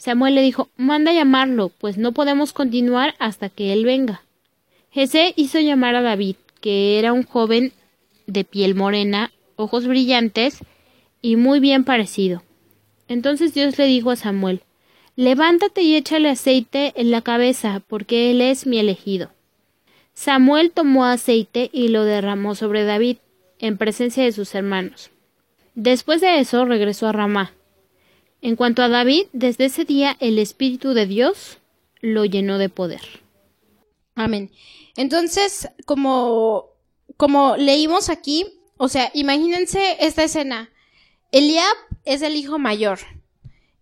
Samuel 0.02 0.34
le 0.34 0.42
dijo 0.42 0.68
Manda 0.76 1.12
llamarlo, 1.12 1.68
pues 1.68 1.96
no 1.96 2.10
podemos 2.10 2.52
continuar 2.52 3.14
hasta 3.20 3.48
que 3.48 3.72
él 3.72 3.84
venga. 3.84 4.22
Jesé 4.90 5.32
hizo 5.36 5.60
llamar 5.60 5.94
a 5.94 6.02
David, 6.02 6.34
que 6.60 6.98
era 6.98 7.12
un 7.12 7.22
joven 7.22 7.72
de 8.26 8.42
piel 8.42 8.74
morena, 8.74 9.30
ojos 9.54 9.86
brillantes 9.86 10.58
y 11.20 11.36
muy 11.36 11.60
bien 11.60 11.84
parecido. 11.84 12.42
Entonces 13.06 13.54
Dios 13.54 13.78
le 13.78 13.86
dijo 13.86 14.10
a 14.10 14.16
Samuel, 14.16 14.62
Levántate 15.14 15.82
y 15.82 15.94
échale 15.94 16.30
aceite 16.30 16.92
en 16.96 17.12
la 17.12 17.22
cabeza, 17.22 17.80
porque 17.86 18.32
él 18.32 18.40
es 18.40 18.66
mi 18.66 18.80
elegido. 18.80 19.30
Samuel 20.14 20.72
tomó 20.72 21.04
aceite 21.04 21.70
y 21.72 21.86
lo 21.86 22.02
derramó 22.02 22.56
sobre 22.56 22.82
David, 22.82 23.18
en 23.60 23.78
presencia 23.78 24.24
de 24.24 24.32
sus 24.32 24.52
hermanos. 24.56 25.12
Después 25.76 26.20
de 26.20 26.40
eso 26.40 26.64
regresó 26.64 27.06
a 27.06 27.12
Ramá. 27.12 27.52
En 28.42 28.56
cuanto 28.56 28.82
a 28.82 28.88
David, 28.88 29.26
desde 29.32 29.66
ese 29.66 29.84
día 29.84 30.16
el 30.20 30.38
Espíritu 30.38 30.94
de 30.94 31.06
Dios 31.06 31.58
lo 32.00 32.24
llenó 32.24 32.58
de 32.58 32.68
poder. 32.68 33.22
Amén. 34.16 34.50
Entonces, 34.96 35.68
como, 35.86 36.66
como 37.16 37.56
leímos 37.56 38.08
aquí, 38.08 38.44
o 38.76 38.88
sea, 38.88 39.10
imagínense 39.14 39.96
esta 40.00 40.24
escena. 40.24 40.70
Eliab 41.30 41.76
es 42.04 42.22
el 42.22 42.34
hijo 42.34 42.58
mayor. 42.58 42.98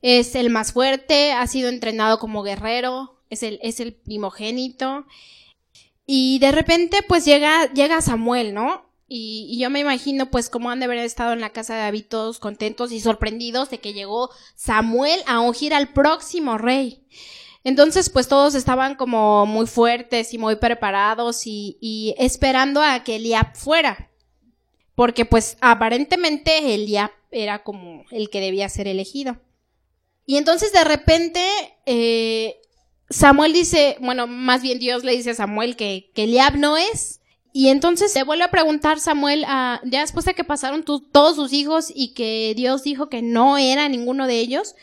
Es 0.02 0.34
el 0.34 0.50
más 0.50 0.72
fuerte, 0.72 1.32
ha 1.32 1.46
sido 1.46 1.70
entrenado 1.70 2.18
como 2.18 2.42
guerrero, 2.42 3.18
es 3.30 3.42
el, 3.42 3.58
es 3.62 3.80
el 3.80 3.94
primogénito. 3.94 5.06
Y 6.04 6.38
de 6.38 6.52
repente, 6.52 6.98
pues 7.08 7.24
llega, 7.24 7.72
llega 7.72 8.02
Samuel, 8.02 8.52
¿no? 8.52 8.89
Y, 9.12 9.48
y, 9.50 9.58
yo 9.58 9.70
me 9.70 9.80
imagino, 9.80 10.30
pues, 10.30 10.48
cómo 10.48 10.70
han 10.70 10.78
de 10.78 10.84
haber 10.84 10.98
estado 10.98 11.32
en 11.32 11.40
la 11.40 11.50
casa 11.50 11.74
de 11.74 11.80
David 11.80 12.04
todos 12.08 12.38
contentos 12.38 12.92
y 12.92 13.00
sorprendidos 13.00 13.68
de 13.68 13.78
que 13.78 13.92
llegó 13.92 14.30
Samuel 14.54 15.20
a 15.26 15.40
ungir 15.40 15.74
al 15.74 15.92
próximo 15.92 16.58
rey. 16.58 17.04
Entonces, 17.62 18.08
pues 18.08 18.26
todos 18.26 18.54
estaban 18.54 18.94
como 18.94 19.44
muy 19.44 19.66
fuertes 19.66 20.32
y 20.32 20.38
muy 20.38 20.56
preparados 20.56 21.42
y, 21.44 22.14
esperando 22.18 22.82
a 22.82 23.04
que 23.04 23.16
Eliab 23.16 23.54
fuera. 23.54 24.10
Porque 24.94 25.24
pues 25.24 25.56
aparentemente 25.60 26.74
Eliab 26.74 27.10
era 27.30 27.62
como 27.62 28.04
el 28.10 28.30
que 28.30 28.40
debía 28.40 28.68
ser 28.68 28.88
elegido. 28.88 29.38
Y 30.26 30.36
entonces 30.36 30.72
de 30.72 30.84
repente 30.84 31.42
eh, 31.86 32.60
Samuel 33.08 33.52
dice, 33.52 33.96
bueno, 34.00 34.26
más 34.26 34.62
bien 34.62 34.78
Dios 34.78 35.04
le 35.04 35.12
dice 35.12 35.30
a 35.30 35.34
Samuel 35.34 35.76
que, 35.76 36.10
que 36.14 36.24
Eliab 36.24 36.56
no 36.56 36.76
es. 36.76 37.19
Y 37.52 37.68
entonces 37.68 38.12
se 38.12 38.22
vuelve 38.22 38.44
a 38.44 38.50
preguntar 38.50 39.00
Samuel, 39.00 39.44
a, 39.46 39.80
ya 39.84 40.00
después 40.00 40.24
de 40.24 40.34
que 40.34 40.44
pasaron 40.44 40.84
todos 40.84 41.36
sus 41.36 41.52
hijos 41.52 41.92
y 41.94 42.14
que 42.14 42.54
Dios 42.56 42.84
dijo 42.84 43.08
que 43.08 43.22
no 43.22 43.58
era 43.58 43.88
ninguno 43.88 44.26
de 44.26 44.38
ellos, 44.38 44.76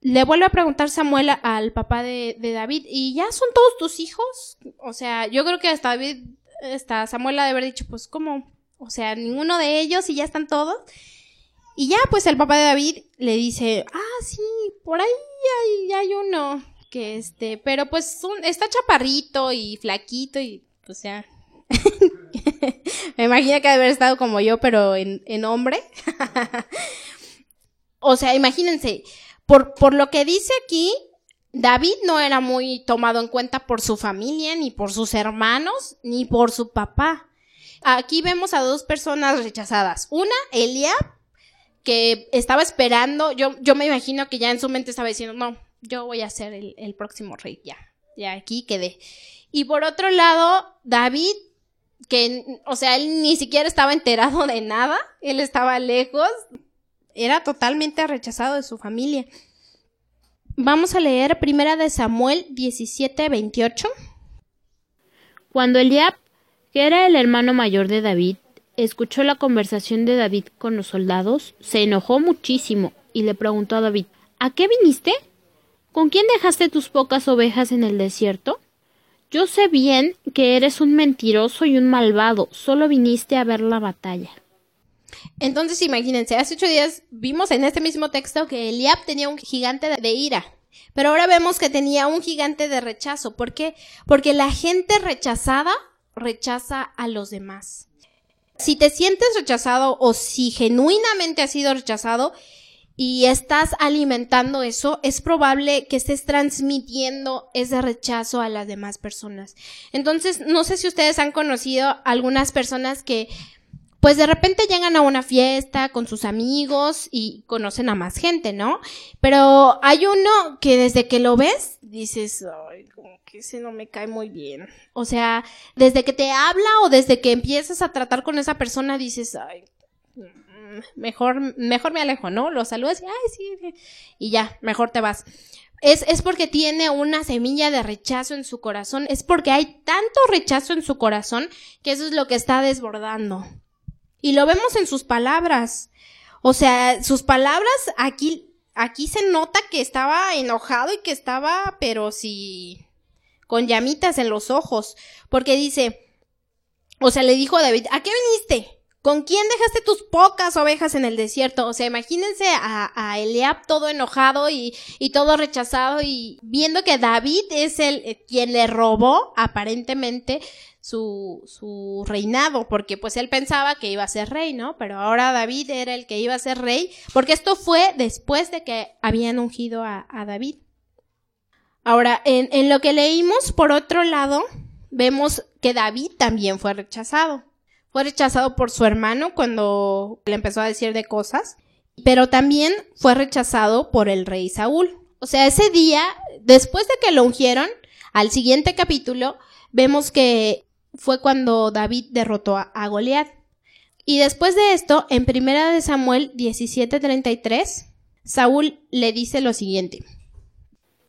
le 0.00 0.24
vuelve 0.24 0.46
a 0.46 0.50
preguntar 0.50 0.90
Samuel 0.90 1.30
al 1.42 1.72
papá 1.72 2.02
de, 2.02 2.36
David, 2.40 2.86
¿y 2.88 3.14
ya 3.14 3.30
son 3.32 3.48
todos 3.54 3.76
tus 3.78 4.00
hijos? 4.00 4.56
O 4.78 4.92
sea, 4.92 5.26
yo 5.26 5.44
creo 5.44 5.58
que 5.58 5.68
hasta 5.68 5.90
David, 5.90 6.24
hasta 6.62 7.06
Samuel 7.06 7.38
ha 7.38 7.44
de 7.44 7.50
haber 7.50 7.64
dicho, 7.64 7.84
pues, 7.88 8.06
¿cómo? 8.08 8.50
O 8.78 8.90
sea, 8.90 9.14
ninguno 9.14 9.58
de 9.58 9.80
ellos 9.80 10.08
y 10.08 10.14
ya 10.14 10.24
están 10.24 10.46
todos. 10.46 10.76
Y 11.76 11.88
ya, 11.88 11.98
pues 12.10 12.26
el 12.26 12.36
papá 12.36 12.56
de 12.56 12.64
David 12.64 12.98
le 13.18 13.36
dice, 13.36 13.84
ah, 13.92 14.24
sí, 14.24 14.40
por 14.84 15.00
ahí 15.00 15.06
hay, 15.06 15.92
hay 15.92 16.14
uno, 16.14 16.62
que 16.90 17.16
este, 17.16 17.58
pero 17.58 17.86
pues 17.86 18.20
está 18.42 18.68
chaparrito 18.68 19.52
y 19.52 19.76
flaquito 19.76 20.40
y, 20.40 20.64
o 20.88 20.94
sea, 20.94 21.24
me 23.16 23.24
imagino 23.24 23.60
que 23.60 23.68
haber 23.68 23.90
estado 23.90 24.16
como 24.16 24.40
yo, 24.40 24.58
pero 24.58 24.96
en, 24.96 25.22
en 25.26 25.44
hombre. 25.44 25.82
o 27.98 28.16
sea, 28.16 28.34
imagínense, 28.34 29.02
por, 29.46 29.74
por 29.74 29.94
lo 29.94 30.10
que 30.10 30.24
dice 30.24 30.52
aquí, 30.64 30.92
David 31.52 31.94
no 32.04 32.20
era 32.20 32.40
muy 32.40 32.84
tomado 32.84 33.20
en 33.20 33.28
cuenta 33.28 33.66
por 33.66 33.80
su 33.80 33.96
familia, 33.96 34.54
ni 34.54 34.70
por 34.70 34.92
sus 34.92 35.14
hermanos, 35.14 35.96
ni 36.02 36.24
por 36.24 36.50
su 36.50 36.72
papá. 36.72 37.28
Aquí 37.82 38.22
vemos 38.22 38.54
a 38.54 38.60
dos 38.60 38.82
personas 38.82 39.42
rechazadas. 39.42 40.08
Una, 40.10 40.34
Eliab, 40.52 41.18
que 41.82 42.28
estaba 42.32 42.62
esperando, 42.62 43.32
yo, 43.32 43.54
yo 43.60 43.74
me 43.74 43.86
imagino 43.86 44.28
que 44.28 44.38
ya 44.38 44.50
en 44.50 44.60
su 44.60 44.68
mente 44.68 44.90
estaba 44.90 45.08
diciendo, 45.08 45.32
no, 45.34 45.56
yo 45.80 46.04
voy 46.04 46.20
a 46.20 46.30
ser 46.30 46.52
el, 46.52 46.74
el 46.76 46.94
próximo 46.94 47.36
rey, 47.36 47.60
ya, 47.64 47.76
ya 48.16 48.32
aquí 48.32 48.66
quedé. 48.66 48.98
Y 49.50 49.64
por 49.64 49.84
otro 49.84 50.10
lado, 50.10 50.78
David, 50.84 51.34
que, 52.08 52.60
o 52.66 52.76
sea, 52.76 52.96
él 52.96 53.22
ni 53.22 53.36
siquiera 53.36 53.68
estaba 53.68 53.92
enterado 53.92 54.46
de 54.46 54.60
nada, 54.60 54.98
él 55.20 55.40
estaba 55.40 55.78
lejos, 55.78 56.28
era 57.14 57.42
totalmente 57.42 58.06
rechazado 58.06 58.54
de 58.54 58.62
su 58.62 58.78
familia. 58.78 59.26
Vamos 60.56 60.94
a 60.94 61.00
leer 61.00 61.38
primera 61.38 61.76
de 61.76 61.90
Samuel 61.90 62.46
17, 62.50 63.28
28. 63.28 63.88
Cuando 65.50 65.78
Eliab, 65.78 66.14
que 66.72 66.86
era 66.86 67.06
el 67.06 67.16
hermano 67.16 67.54
mayor 67.54 67.88
de 67.88 68.00
David, 68.00 68.36
escuchó 68.76 69.24
la 69.24 69.36
conversación 69.36 70.04
de 70.04 70.16
David 70.16 70.44
con 70.58 70.76
los 70.76 70.88
soldados, 70.88 71.54
se 71.60 71.82
enojó 71.82 72.20
muchísimo 72.20 72.92
y 73.12 73.22
le 73.22 73.34
preguntó 73.34 73.76
a 73.76 73.80
David, 73.80 74.06
¿A 74.40 74.50
qué 74.50 74.68
viniste? 74.68 75.12
¿Con 75.90 76.10
quién 76.10 76.24
dejaste 76.32 76.68
tus 76.68 76.88
pocas 76.88 77.26
ovejas 77.26 77.72
en 77.72 77.82
el 77.82 77.98
desierto? 77.98 78.60
Yo 79.30 79.46
sé 79.46 79.68
bien 79.68 80.16
que 80.32 80.56
eres 80.56 80.80
un 80.80 80.94
mentiroso 80.94 81.66
y 81.66 81.76
un 81.76 81.88
malvado, 81.88 82.48
solo 82.50 82.88
viniste 82.88 83.36
a 83.36 83.44
ver 83.44 83.60
la 83.60 83.78
batalla. 83.78 84.30
Entonces 85.38 85.82
imagínense, 85.82 86.36
hace 86.36 86.54
ocho 86.54 86.66
días 86.66 87.02
vimos 87.10 87.50
en 87.50 87.64
este 87.64 87.80
mismo 87.80 88.10
texto 88.10 88.46
que 88.46 88.70
Eliab 88.70 89.04
tenía 89.04 89.28
un 89.28 89.36
gigante 89.36 89.88
de 89.88 90.12
ira, 90.12 90.46
pero 90.94 91.10
ahora 91.10 91.26
vemos 91.26 91.58
que 91.58 91.68
tenía 91.68 92.06
un 92.06 92.22
gigante 92.22 92.68
de 92.68 92.80
rechazo. 92.80 93.36
¿Por 93.36 93.52
qué? 93.52 93.74
Porque 94.06 94.32
la 94.32 94.50
gente 94.50 94.98
rechazada 94.98 95.72
rechaza 96.16 96.82
a 96.82 97.06
los 97.06 97.28
demás. 97.28 97.88
Si 98.56 98.76
te 98.76 98.90
sientes 98.90 99.28
rechazado 99.36 99.96
o 100.00 100.14
si 100.14 100.50
genuinamente 100.50 101.42
has 101.42 101.52
sido 101.52 101.74
rechazado 101.74 102.32
y 103.00 103.26
estás 103.26 103.76
alimentando 103.78 104.64
eso, 104.64 104.98
es 105.04 105.20
probable 105.20 105.86
que 105.86 105.94
estés 105.96 106.24
transmitiendo 106.24 107.48
ese 107.54 107.80
rechazo 107.80 108.40
a 108.40 108.48
las 108.48 108.66
demás 108.66 108.98
personas. 108.98 109.54
Entonces, 109.92 110.40
no 110.40 110.64
sé 110.64 110.76
si 110.76 110.88
ustedes 110.88 111.20
han 111.20 111.30
conocido 111.30 111.96
algunas 112.04 112.50
personas 112.50 113.04
que 113.04 113.28
pues 114.00 114.16
de 114.16 114.26
repente 114.26 114.64
llegan 114.68 114.96
a 114.96 115.00
una 115.00 115.22
fiesta 115.22 115.90
con 115.90 116.08
sus 116.08 116.24
amigos 116.24 117.08
y 117.12 117.44
conocen 117.46 117.88
a 117.88 117.94
más 117.94 118.16
gente, 118.16 118.52
¿no? 118.52 118.80
Pero 119.20 119.78
hay 119.84 120.04
uno 120.06 120.58
que 120.60 120.76
desde 120.76 121.06
que 121.06 121.20
lo 121.20 121.36
ves 121.36 121.78
dices, 121.82 122.44
ay, 122.68 122.88
como 122.88 123.20
que 123.24 123.38
ese 123.38 123.60
no 123.60 123.70
me 123.70 123.86
cae 123.86 124.08
muy 124.08 124.28
bien. 124.28 124.68
O 124.92 125.04
sea, 125.04 125.44
desde 125.76 126.02
que 126.02 126.12
te 126.12 126.32
habla 126.32 126.68
o 126.82 126.88
desde 126.88 127.20
que 127.20 127.30
empiezas 127.30 127.80
a 127.80 127.92
tratar 127.92 128.24
con 128.24 128.38
esa 128.38 128.58
persona 128.58 128.98
dices, 128.98 129.36
ay, 129.36 129.64
mejor, 130.96 131.56
mejor 131.56 131.92
me 131.92 132.00
alejo, 132.00 132.30
¿no? 132.30 132.50
Lo 132.50 132.64
saludas 132.64 133.00
y, 133.02 133.06
ay, 133.06 133.12
sí, 133.36 133.74
y 134.18 134.30
ya, 134.30 134.58
mejor 134.60 134.90
te 134.90 135.00
vas. 135.00 135.24
Es, 135.80 136.02
es 136.08 136.22
porque 136.22 136.46
tiene 136.46 136.90
una 136.90 137.22
semilla 137.22 137.70
de 137.70 137.82
rechazo 137.82 138.34
en 138.34 138.44
su 138.44 138.60
corazón, 138.60 139.06
es 139.08 139.22
porque 139.22 139.50
hay 139.50 139.80
tanto 139.84 140.20
rechazo 140.28 140.72
en 140.72 140.82
su 140.82 140.98
corazón 140.98 141.48
que 141.82 141.92
eso 141.92 142.06
es 142.06 142.12
lo 142.12 142.26
que 142.26 142.34
está 142.34 142.62
desbordando. 142.62 143.46
Y 144.20 144.32
lo 144.32 144.46
vemos 144.46 144.74
en 144.76 144.86
sus 144.86 145.04
palabras. 145.04 145.90
O 146.42 146.52
sea, 146.52 147.02
sus 147.02 147.22
palabras 147.22 147.92
aquí, 147.96 148.52
aquí 148.74 149.06
se 149.06 149.28
nota 149.30 149.60
que 149.70 149.80
estaba 149.80 150.34
enojado 150.34 150.92
y 150.92 150.98
que 150.98 151.12
estaba, 151.12 151.76
pero 151.80 152.10
sí, 152.10 152.86
con 153.46 153.68
llamitas 153.68 154.18
en 154.18 154.28
los 154.28 154.50
ojos. 154.50 154.96
Porque 155.28 155.56
dice, 155.56 156.08
o 157.00 157.10
sea, 157.10 157.22
le 157.22 157.34
dijo 157.34 157.56
a 157.56 157.62
David, 157.62 157.86
¿a 157.90 158.02
qué 158.02 158.10
viniste? 158.48 158.77
¿Con 159.08 159.22
quién 159.22 159.40
dejaste 159.48 159.80
tus 159.80 160.02
pocas 160.02 160.54
ovejas 160.58 160.94
en 160.94 161.06
el 161.06 161.16
desierto? 161.16 161.66
O 161.66 161.72
sea, 161.72 161.86
imagínense 161.86 162.44
a, 162.46 162.92
a 162.94 163.18
Eliab 163.18 163.66
todo 163.66 163.88
enojado 163.88 164.50
y, 164.50 164.74
todo 165.14 165.38
rechazado 165.38 166.02
y 166.02 166.38
viendo 166.42 166.84
que 166.84 166.98
David 166.98 167.44
es 167.50 167.78
el 167.78 168.02
eh, 168.04 168.22
quien 168.28 168.52
le 168.52 168.66
robó 168.66 169.32
aparentemente 169.34 170.42
su, 170.82 171.42
su 171.46 172.04
reinado, 172.06 172.68
porque 172.68 172.98
pues 172.98 173.16
él 173.16 173.30
pensaba 173.30 173.76
que 173.76 173.90
iba 173.90 174.02
a 174.02 174.08
ser 174.08 174.28
rey, 174.28 174.52
¿no? 174.52 174.76
Pero 174.76 174.98
ahora 174.98 175.32
David 175.32 175.70
era 175.70 175.94
el 175.94 176.06
que 176.06 176.18
iba 176.18 176.34
a 176.34 176.38
ser 176.38 176.58
rey, 176.58 176.92
porque 177.14 177.32
esto 177.32 177.56
fue 177.56 177.94
después 177.96 178.50
de 178.50 178.62
que 178.62 178.88
habían 179.00 179.38
ungido 179.38 179.84
a, 179.84 180.06
a 180.10 180.26
David. 180.26 180.56
Ahora, 181.82 182.20
en, 182.26 182.50
en 182.52 182.68
lo 182.68 182.80
que 182.80 182.92
leímos, 182.92 183.52
por 183.52 183.72
otro 183.72 184.04
lado, 184.04 184.44
vemos 184.90 185.46
que 185.62 185.72
David 185.72 186.10
también 186.18 186.58
fue 186.58 186.74
rechazado. 186.74 187.47
Fue 187.98 188.04
rechazado 188.04 188.54
por 188.54 188.70
su 188.70 188.84
hermano 188.84 189.34
cuando 189.34 190.22
le 190.24 190.34
empezó 190.34 190.60
a 190.60 190.66
decir 190.66 190.92
de 190.92 191.04
cosas, 191.04 191.56
pero 192.04 192.28
también 192.28 192.72
fue 192.94 193.16
rechazado 193.16 193.90
por 193.90 194.08
el 194.08 194.24
rey 194.24 194.50
Saúl. 194.50 195.00
O 195.18 195.26
sea, 195.26 195.48
ese 195.48 195.68
día, 195.70 196.04
después 196.40 196.86
de 196.86 196.94
que 197.02 197.10
lo 197.10 197.24
ungieron, 197.24 197.66
al 198.12 198.30
siguiente 198.30 198.76
capítulo, 198.76 199.36
vemos 199.72 200.12
que 200.12 200.68
fue 200.94 201.20
cuando 201.20 201.72
David 201.72 202.04
derrotó 202.12 202.56
a, 202.56 202.86
Goliat. 202.86 203.26
Y 204.04 204.20
después 204.20 204.54
de 204.54 204.74
esto, 204.74 205.08
en 205.10 205.24
primera 205.24 205.72
de 205.72 205.82
Samuel 205.82 206.30
17:33, 206.36 207.86
Saúl 208.24 208.78
le 208.92 209.12
dice 209.12 209.40
lo 209.40 209.52
siguiente. 209.52 210.04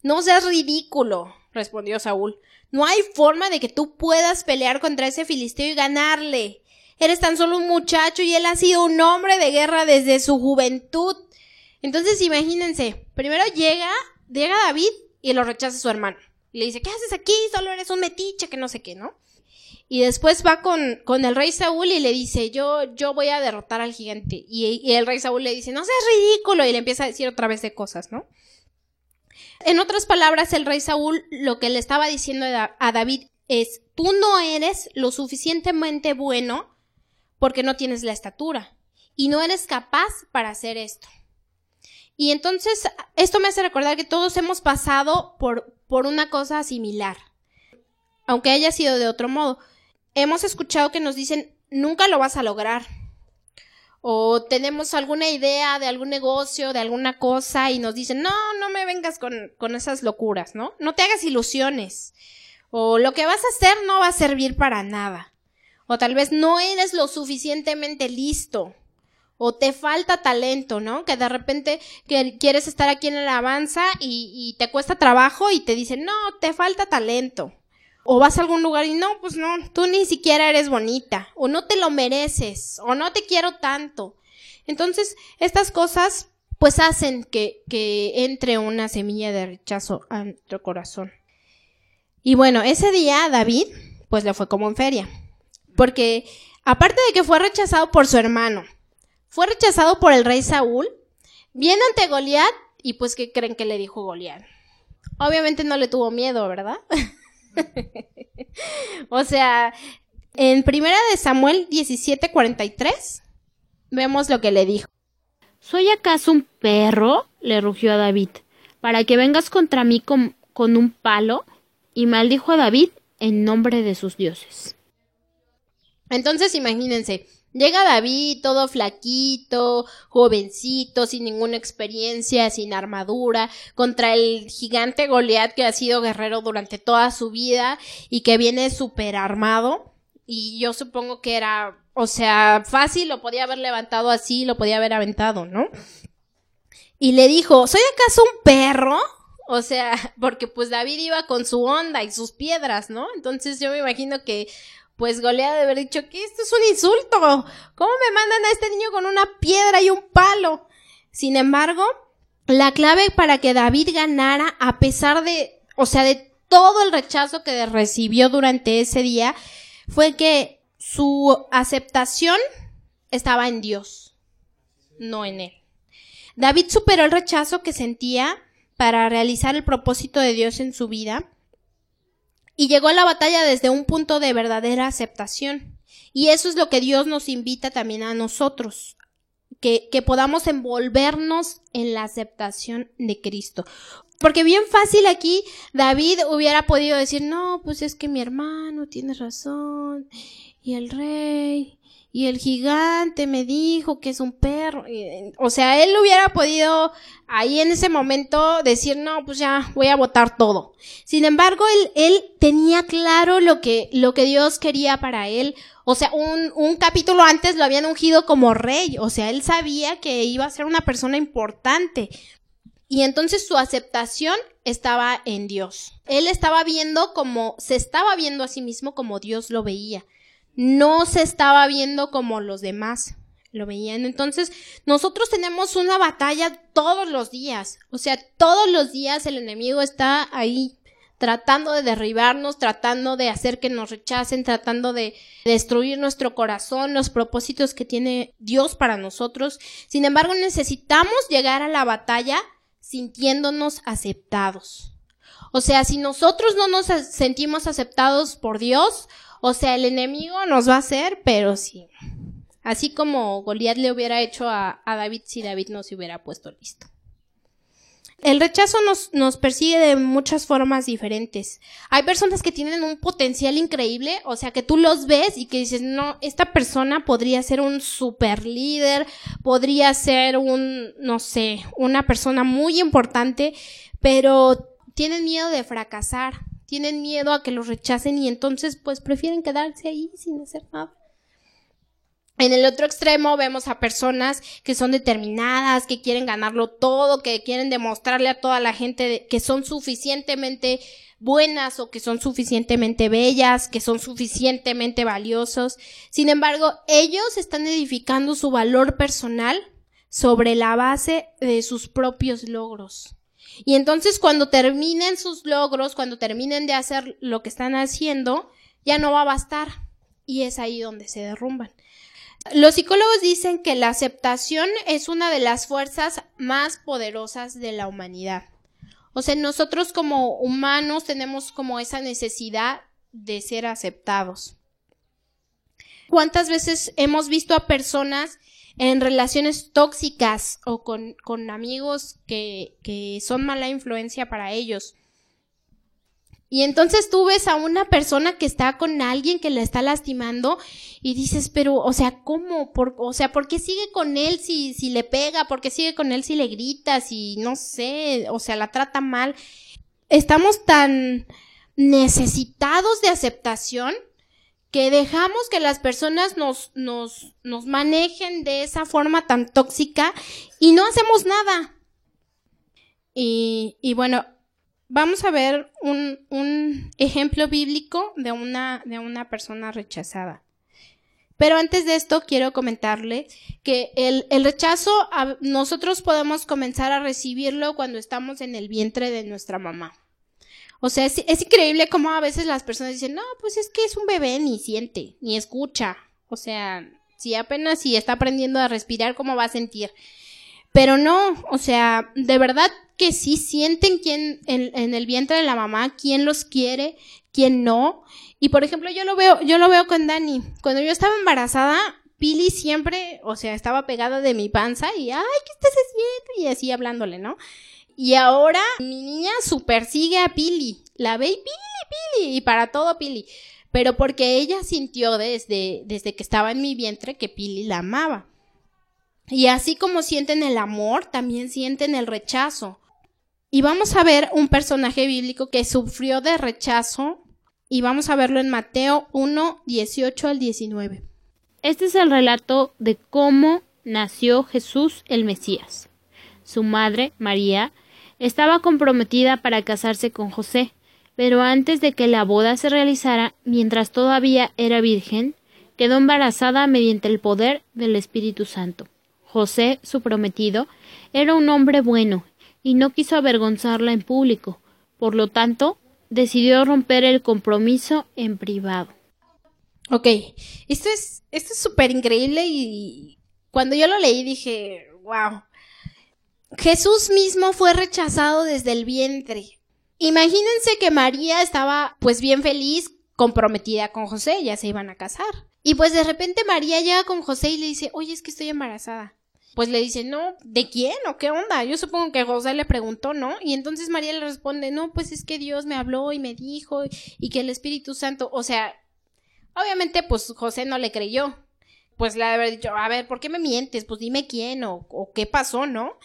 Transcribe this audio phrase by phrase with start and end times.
[0.01, 2.39] No seas ridículo, respondió Saúl.
[2.71, 6.63] No hay forma de que tú puedas pelear contra ese filisteo y ganarle.
[6.99, 10.37] Eres tan solo un muchacho y él ha sido un hombre de guerra desde su
[10.37, 11.15] juventud.
[11.81, 13.89] Entonces imagínense, primero llega,
[14.29, 14.89] llega David
[15.21, 16.17] y lo rechaza su hermano.
[16.51, 17.33] Y le dice, ¿qué haces aquí?
[17.53, 19.17] Solo eres un metiche, que no sé qué, ¿no?
[19.87, 23.39] Y después va con, con el rey Saúl y le dice, yo, yo voy a
[23.39, 24.43] derrotar al gigante.
[24.47, 26.65] Y, y el rey Saúl le dice, no seas ridículo.
[26.65, 28.27] Y le empieza a decir otra vez de cosas, ¿no?
[29.61, 34.11] En otras palabras, el rey Saúl lo que le estaba diciendo a David es, tú
[34.13, 36.78] no eres lo suficientemente bueno
[37.39, 38.75] porque no tienes la estatura
[39.15, 41.07] y no eres capaz para hacer esto.
[42.15, 42.83] Y entonces
[43.15, 47.17] esto me hace recordar que todos hemos pasado por, por una cosa similar,
[48.27, 49.57] aunque haya sido de otro modo.
[50.15, 52.85] Hemos escuchado que nos dicen, nunca lo vas a lograr.
[54.01, 58.69] O tenemos alguna idea de algún negocio, de alguna cosa, y nos dicen, no, no
[58.69, 60.73] me vengas con, con esas locuras, ¿no?
[60.79, 62.13] No te hagas ilusiones.
[62.69, 65.33] O lo que vas a hacer no va a servir para nada.
[65.91, 68.75] O tal vez no eres lo suficientemente listo.
[69.39, 71.03] O te falta talento, ¿no?
[71.03, 71.79] Que de repente
[72.39, 76.53] quieres estar aquí en la alabanza y, te cuesta trabajo y te dicen, no, te
[76.53, 77.53] falta talento.
[78.03, 81.29] O vas a algún lugar y no, pues no, tú ni siquiera eres bonita.
[81.33, 82.79] O no te lo mereces.
[82.83, 84.15] O no te quiero tanto.
[84.67, 86.27] Entonces, estas cosas
[86.59, 91.11] pues hacen que, que entre una semilla de rechazo a nuestro corazón.
[92.21, 93.65] Y bueno, ese día David
[94.07, 95.09] pues le fue como en feria.
[95.79, 96.25] Porque
[96.65, 98.65] aparte de que fue rechazado por su hermano,
[99.29, 100.89] fue rechazado por el rey Saúl,
[101.53, 104.43] viene ante Goliat y pues ¿qué creen que le dijo Goliat?
[105.19, 106.79] Obviamente no le tuvo miedo, ¿verdad?
[109.09, 109.73] o sea,
[110.35, 113.21] en primera de Samuel 17:43
[113.89, 114.89] vemos lo que le dijo.
[115.61, 117.29] ¿Soy acaso un perro?
[117.39, 118.31] le rugió a David,
[118.81, 121.45] para que vengas contra mí con, con un palo.
[121.93, 122.89] Y maldijo a David
[123.21, 124.75] en nombre de sus dioses.
[126.09, 135.07] Entonces imagínense, llega David todo flaquito, jovencito, sin ninguna experiencia, sin armadura, contra el gigante
[135.07, 139.93] Goliat que ha sido guerrero durante toda su vida y que viene súper armado.
[140.25, 144.77] Y yo supongo que era, o sea, fácil, lo podía haber levantado así, lo podía
[144.77, 145.69] haber aventado, ¿no?
[146.99, 148.99] Y le dijo, ¿soy acaso un perro?
[149.47, 153.07] O sea, porque pues David iba con su onda y sus piedras, ¿no?
[153.15, 154.47] Entonces yo me imagino que
[154.99, 157.19] pues Goliat de haber dicho que esto es un insulto.
[157.19, 160.67] ¿Cómo me mandan a este niño con una piedra y un palo?
[161.09, 161.85] Sin embargo,
[162.47, 167.45] la clave para que David ganara, a pesar de, o sea, de todo el rechazo
[167.45, 169.35] que recibió durante ese día,
[169.87, 172.37] fue que su aceptación
[173.09, 174.17] estaba en Dios,
[174.99, 175.53] no en él.
[176.35, 178.37] David superó el rechazo que sentía
[178.75, 181.31] para realizar el propósito de Dios en su vida
[182.59, 185.79] y llegó a la batalla desde un punto de verdadera aceptación.
[186.11, 188.97] Y eso es lo que Dios nos invita también a nosotros,
[189.61, 193.63] que, que podamos envolvernos en la aceptación de Cristo.
[194.17, 195.41] Porque bien fácil aquí
[195.71, 200.09] David hubiera podido decir, no, pues es que mi hermano tiene razón,
[200.61, 201.78] y el rey,
[202.11, 204.83] y el gigante me dijo que es un perro.
[205.37, 206.91] O sea, él hubiera podido
[207.27, 210.73] ahí en ese momento decir, no, pues ya voy a votar todo.
[211.05, 215.53] Sin embargo, él, él tenía claro lo que, lo que Dios quería para él.
[215.85, 218.97] O sea, un, un capítulo antes lo habían ungido como rey.
[218.99, 222.09] O sea, él sabía que iba a ser una persona importante.
[222.87, 225.93] Y entonces su aceptación estaba en Dios.
[226.07, 230.03] Él estaba viendo como, se estaba viendo a sí mismo como Dios lo veía
[230.59, 233.15] no se estaba viendo como los demás
[233.53, 234.03] lo veían.
[234.03, 234.51] Entonces,
[234.85, 237.79] nosotros tenemos una batalla todos los días.
[237.91, 240.77] O sea, todos los días el enemigo está ahí
[241.17, 247.09] tratando de derribarnos, tratando de hacer que nos rechacen, tratando de destruir nuestro corazón, los
[247.09, 249.59] propósitos que tiene Dios para nosotros.
[249.87, 252.37] Sin embargo, necesitamos llegar a la batalla
[252.81, 254.93] sintiéndonos aceptados.
[255.53, 259.07] O sea, si nosotros no nos sentimos aceptados por Dios,
[259.41, 261.87] o sea, el enemigo nos va a hacer, pero sí.
[262.63, 266.87] Así como Goliat le hubiera hecho a, David si David no se hubiera puesto listo.
[268.21, 271.61] El rechazo nos, nos, persigue de muchas formas diferentes.
[271.89, 275.59] Hay personas que tienen un potencial increíble, o sea, que tú los ves y que
[275.59, 279.07] dices, no, esta persona podría ser un super líder,
[279.41, 283.53] podría ser un, no sé, una persona muy importante,
[284.01, 289.41] pero tienen miedo de fracasar, tienen miedo a que los rechacen y entonces pues prefieren
[289.41, 290.93] quedarse ahí sin hacer nada.
[292.37, 297.43] En el otro extremo vemos a personas que son determinadas, que quieren ganarlo todo, que
[297.43, 300.79] quieren demostrarle a toda la gente que son suficientemente
[301.19, 305.75] buenas o que son suficientemente bellas, que son suficientemente valiosos.
[306.11, 309.59] Sin embargo, ellos están edificando su valor personal
[310.07, 313.18] sobre la base de sus propios logros.
[313.65, 318.51] Y entonces cuando terminen sus logros, cuando terminen de hacer lo que están haciendo,
[318.85, 319.67] ya no va a bastar.
[320.25, 321.71] Y es ahí donde se derrumban.
[322.53, 327.87] Los psicólogos dicen que la aceptación es una de las fuerzas más poderosas de la
[327.87, 328.45] humanidad.
[329.13, 334.55] O sea, nosotros como humanos tenemos como esa necesidad de ser aceptados.
[336.09, 338.39] ¿Cuántas veces hemos visto a personas
[338.79, 344.95] en relaciones tóxicas o con, con amigos que, que son mala influencia para ellos.
[346.49, 350.57] Y entonces tú ves a una persona que está con alguien que le está lastimando
[351.01, 352.71] y dices, pero, o sea, ¿cómo?
[352.71, 355.45] Por, o sea, ¿por qué sigue con él si, si le pega?
[355.45, 357.01] ¿Por qué sigue con él si le grita?
[357.01, 359.35] Si, no sé, o sea, la trata mal.
[360.07, 361.27] Estamos tan
[361.75, 363.93] necesitados de aceptación
[364.71, 370.13] que dejamos que las personas nos, nos, nos manejen de esa forma tan tóxica
[370.59, 371.75] y no hacemos nada.
[373.13, 374.25] Y, y bueno,
[374.87, 380.43] vamos a ver un, un ejemplo bíblico de una, de una persona rechazada.
[381.37, 383.27] Pero antes de esto quiero comentarle
[383.63, 384.91] que el, el rechazo
[385.39, 389.93] nosotros podemos comenzar a recibirlo cuando estamos en el vientre de nuestra mamá.
[390.79, 393.83] O sea, es, es increíble cómo a veces las personas dicen, no, pues es que
[393.83, 395.97] es un bebé, ni siente, ni escucha.
[396.27, 399.91] O sea, si apenas si está aprendiendo a respirar, ¿cómo va a sentir?
[400.71, 405.43] Pero no, o sea, de verdad que sí sienten quién en, en, el vientre de
[405.43, 406.95] la mamá, quién los quiere,
[407.33, 408.03] quién no.
[408.39, 410.41] Y por ejemplo, yo lo veo, yo lo veo con Dani.
[410.61, 411.77] Cuando yo estaba embarazada,
[412.19, 416.43] Pili siempre, o sea, estaba pegada de mi panza y, ay, ¿qué estás haciendo?
[416.43, 417.37] Y así hablándole, ¿no?
[418.01, 420.85] Y ahora mi niña super sigue a Pili.
[420.95, 422.37] La ve y Pili, Pili.
[422.37, 423.25] Y para todo Pili.
[423.71, 428.25] Pero porque ella sintió desde, desde que estaba en mi vientre que Pili la amaba.
[429.27, 432.79] Y así como sienten el amor, también sienten el rechazo.
[433.51, 437.21] Y vamos a ver un personaje bíblico que sufrió de rechazo
[437.67, 441.03] y vamos a verlo en Mateo 1, 18 al 19.
[441.63, 445.89] Este es el relato de cómo nació Jesús el Mesías.
[446.45, 447.73] Su madre, María,
[448.19, 450.71] estaba comprometida para casarse con José,
[451.15, 455.35] pero antes de que la boda se realizara, mientras todavía era virgen,
[455.75, 458.87] quedó embarazada mediante el poder del Espíritu Santo.
[459.23, 460.67] José, su prometido,
[461.13, 462.25] era un hombre bueno
[462.61, 464.61] y no quiso avergonzarla en público,
[464.97, 465.77] por lo tanto,
[466.09, 468.93] decidió romper el compromiso en privado.
[469.89, 470.07] Ok,
[470.67, 473.19] esto es esto es súper increíble y
[473.51, 475.41] cuando yo lo leí dije, wow,
[476.57, 479.59] Jesús mismo fue rechazado desde el vientre.
[479.97, 485.49] Imagínense que María estaba pues bien feliz, comprometida con José, ya se iban a casar.
[485.61, 488.49] Y pues de repente María llega con José y le dice, oye, es que estoy
[488.49, 489.15] embarazada.
[489.55, 491.63] Pues le dice, no, ¿de quién o qué onda?
[491.65, 493.35] Yo supongo que José le preguntó, ¿no?
[493.41, 496.83] Y entonces María le responde, no, pues es que Dios me habló y me dijo
[497.19, 498.73] y que el Espíritu Santo, o sea,
[499.55, 501.35] obviamente pues José no le creyó.
[501.97, 503.83] Pues le haber dicho, a ver, ¿por qué me mientes?
[503.83, 505.97] Pues dime quién o, o qué pasó, ¿no?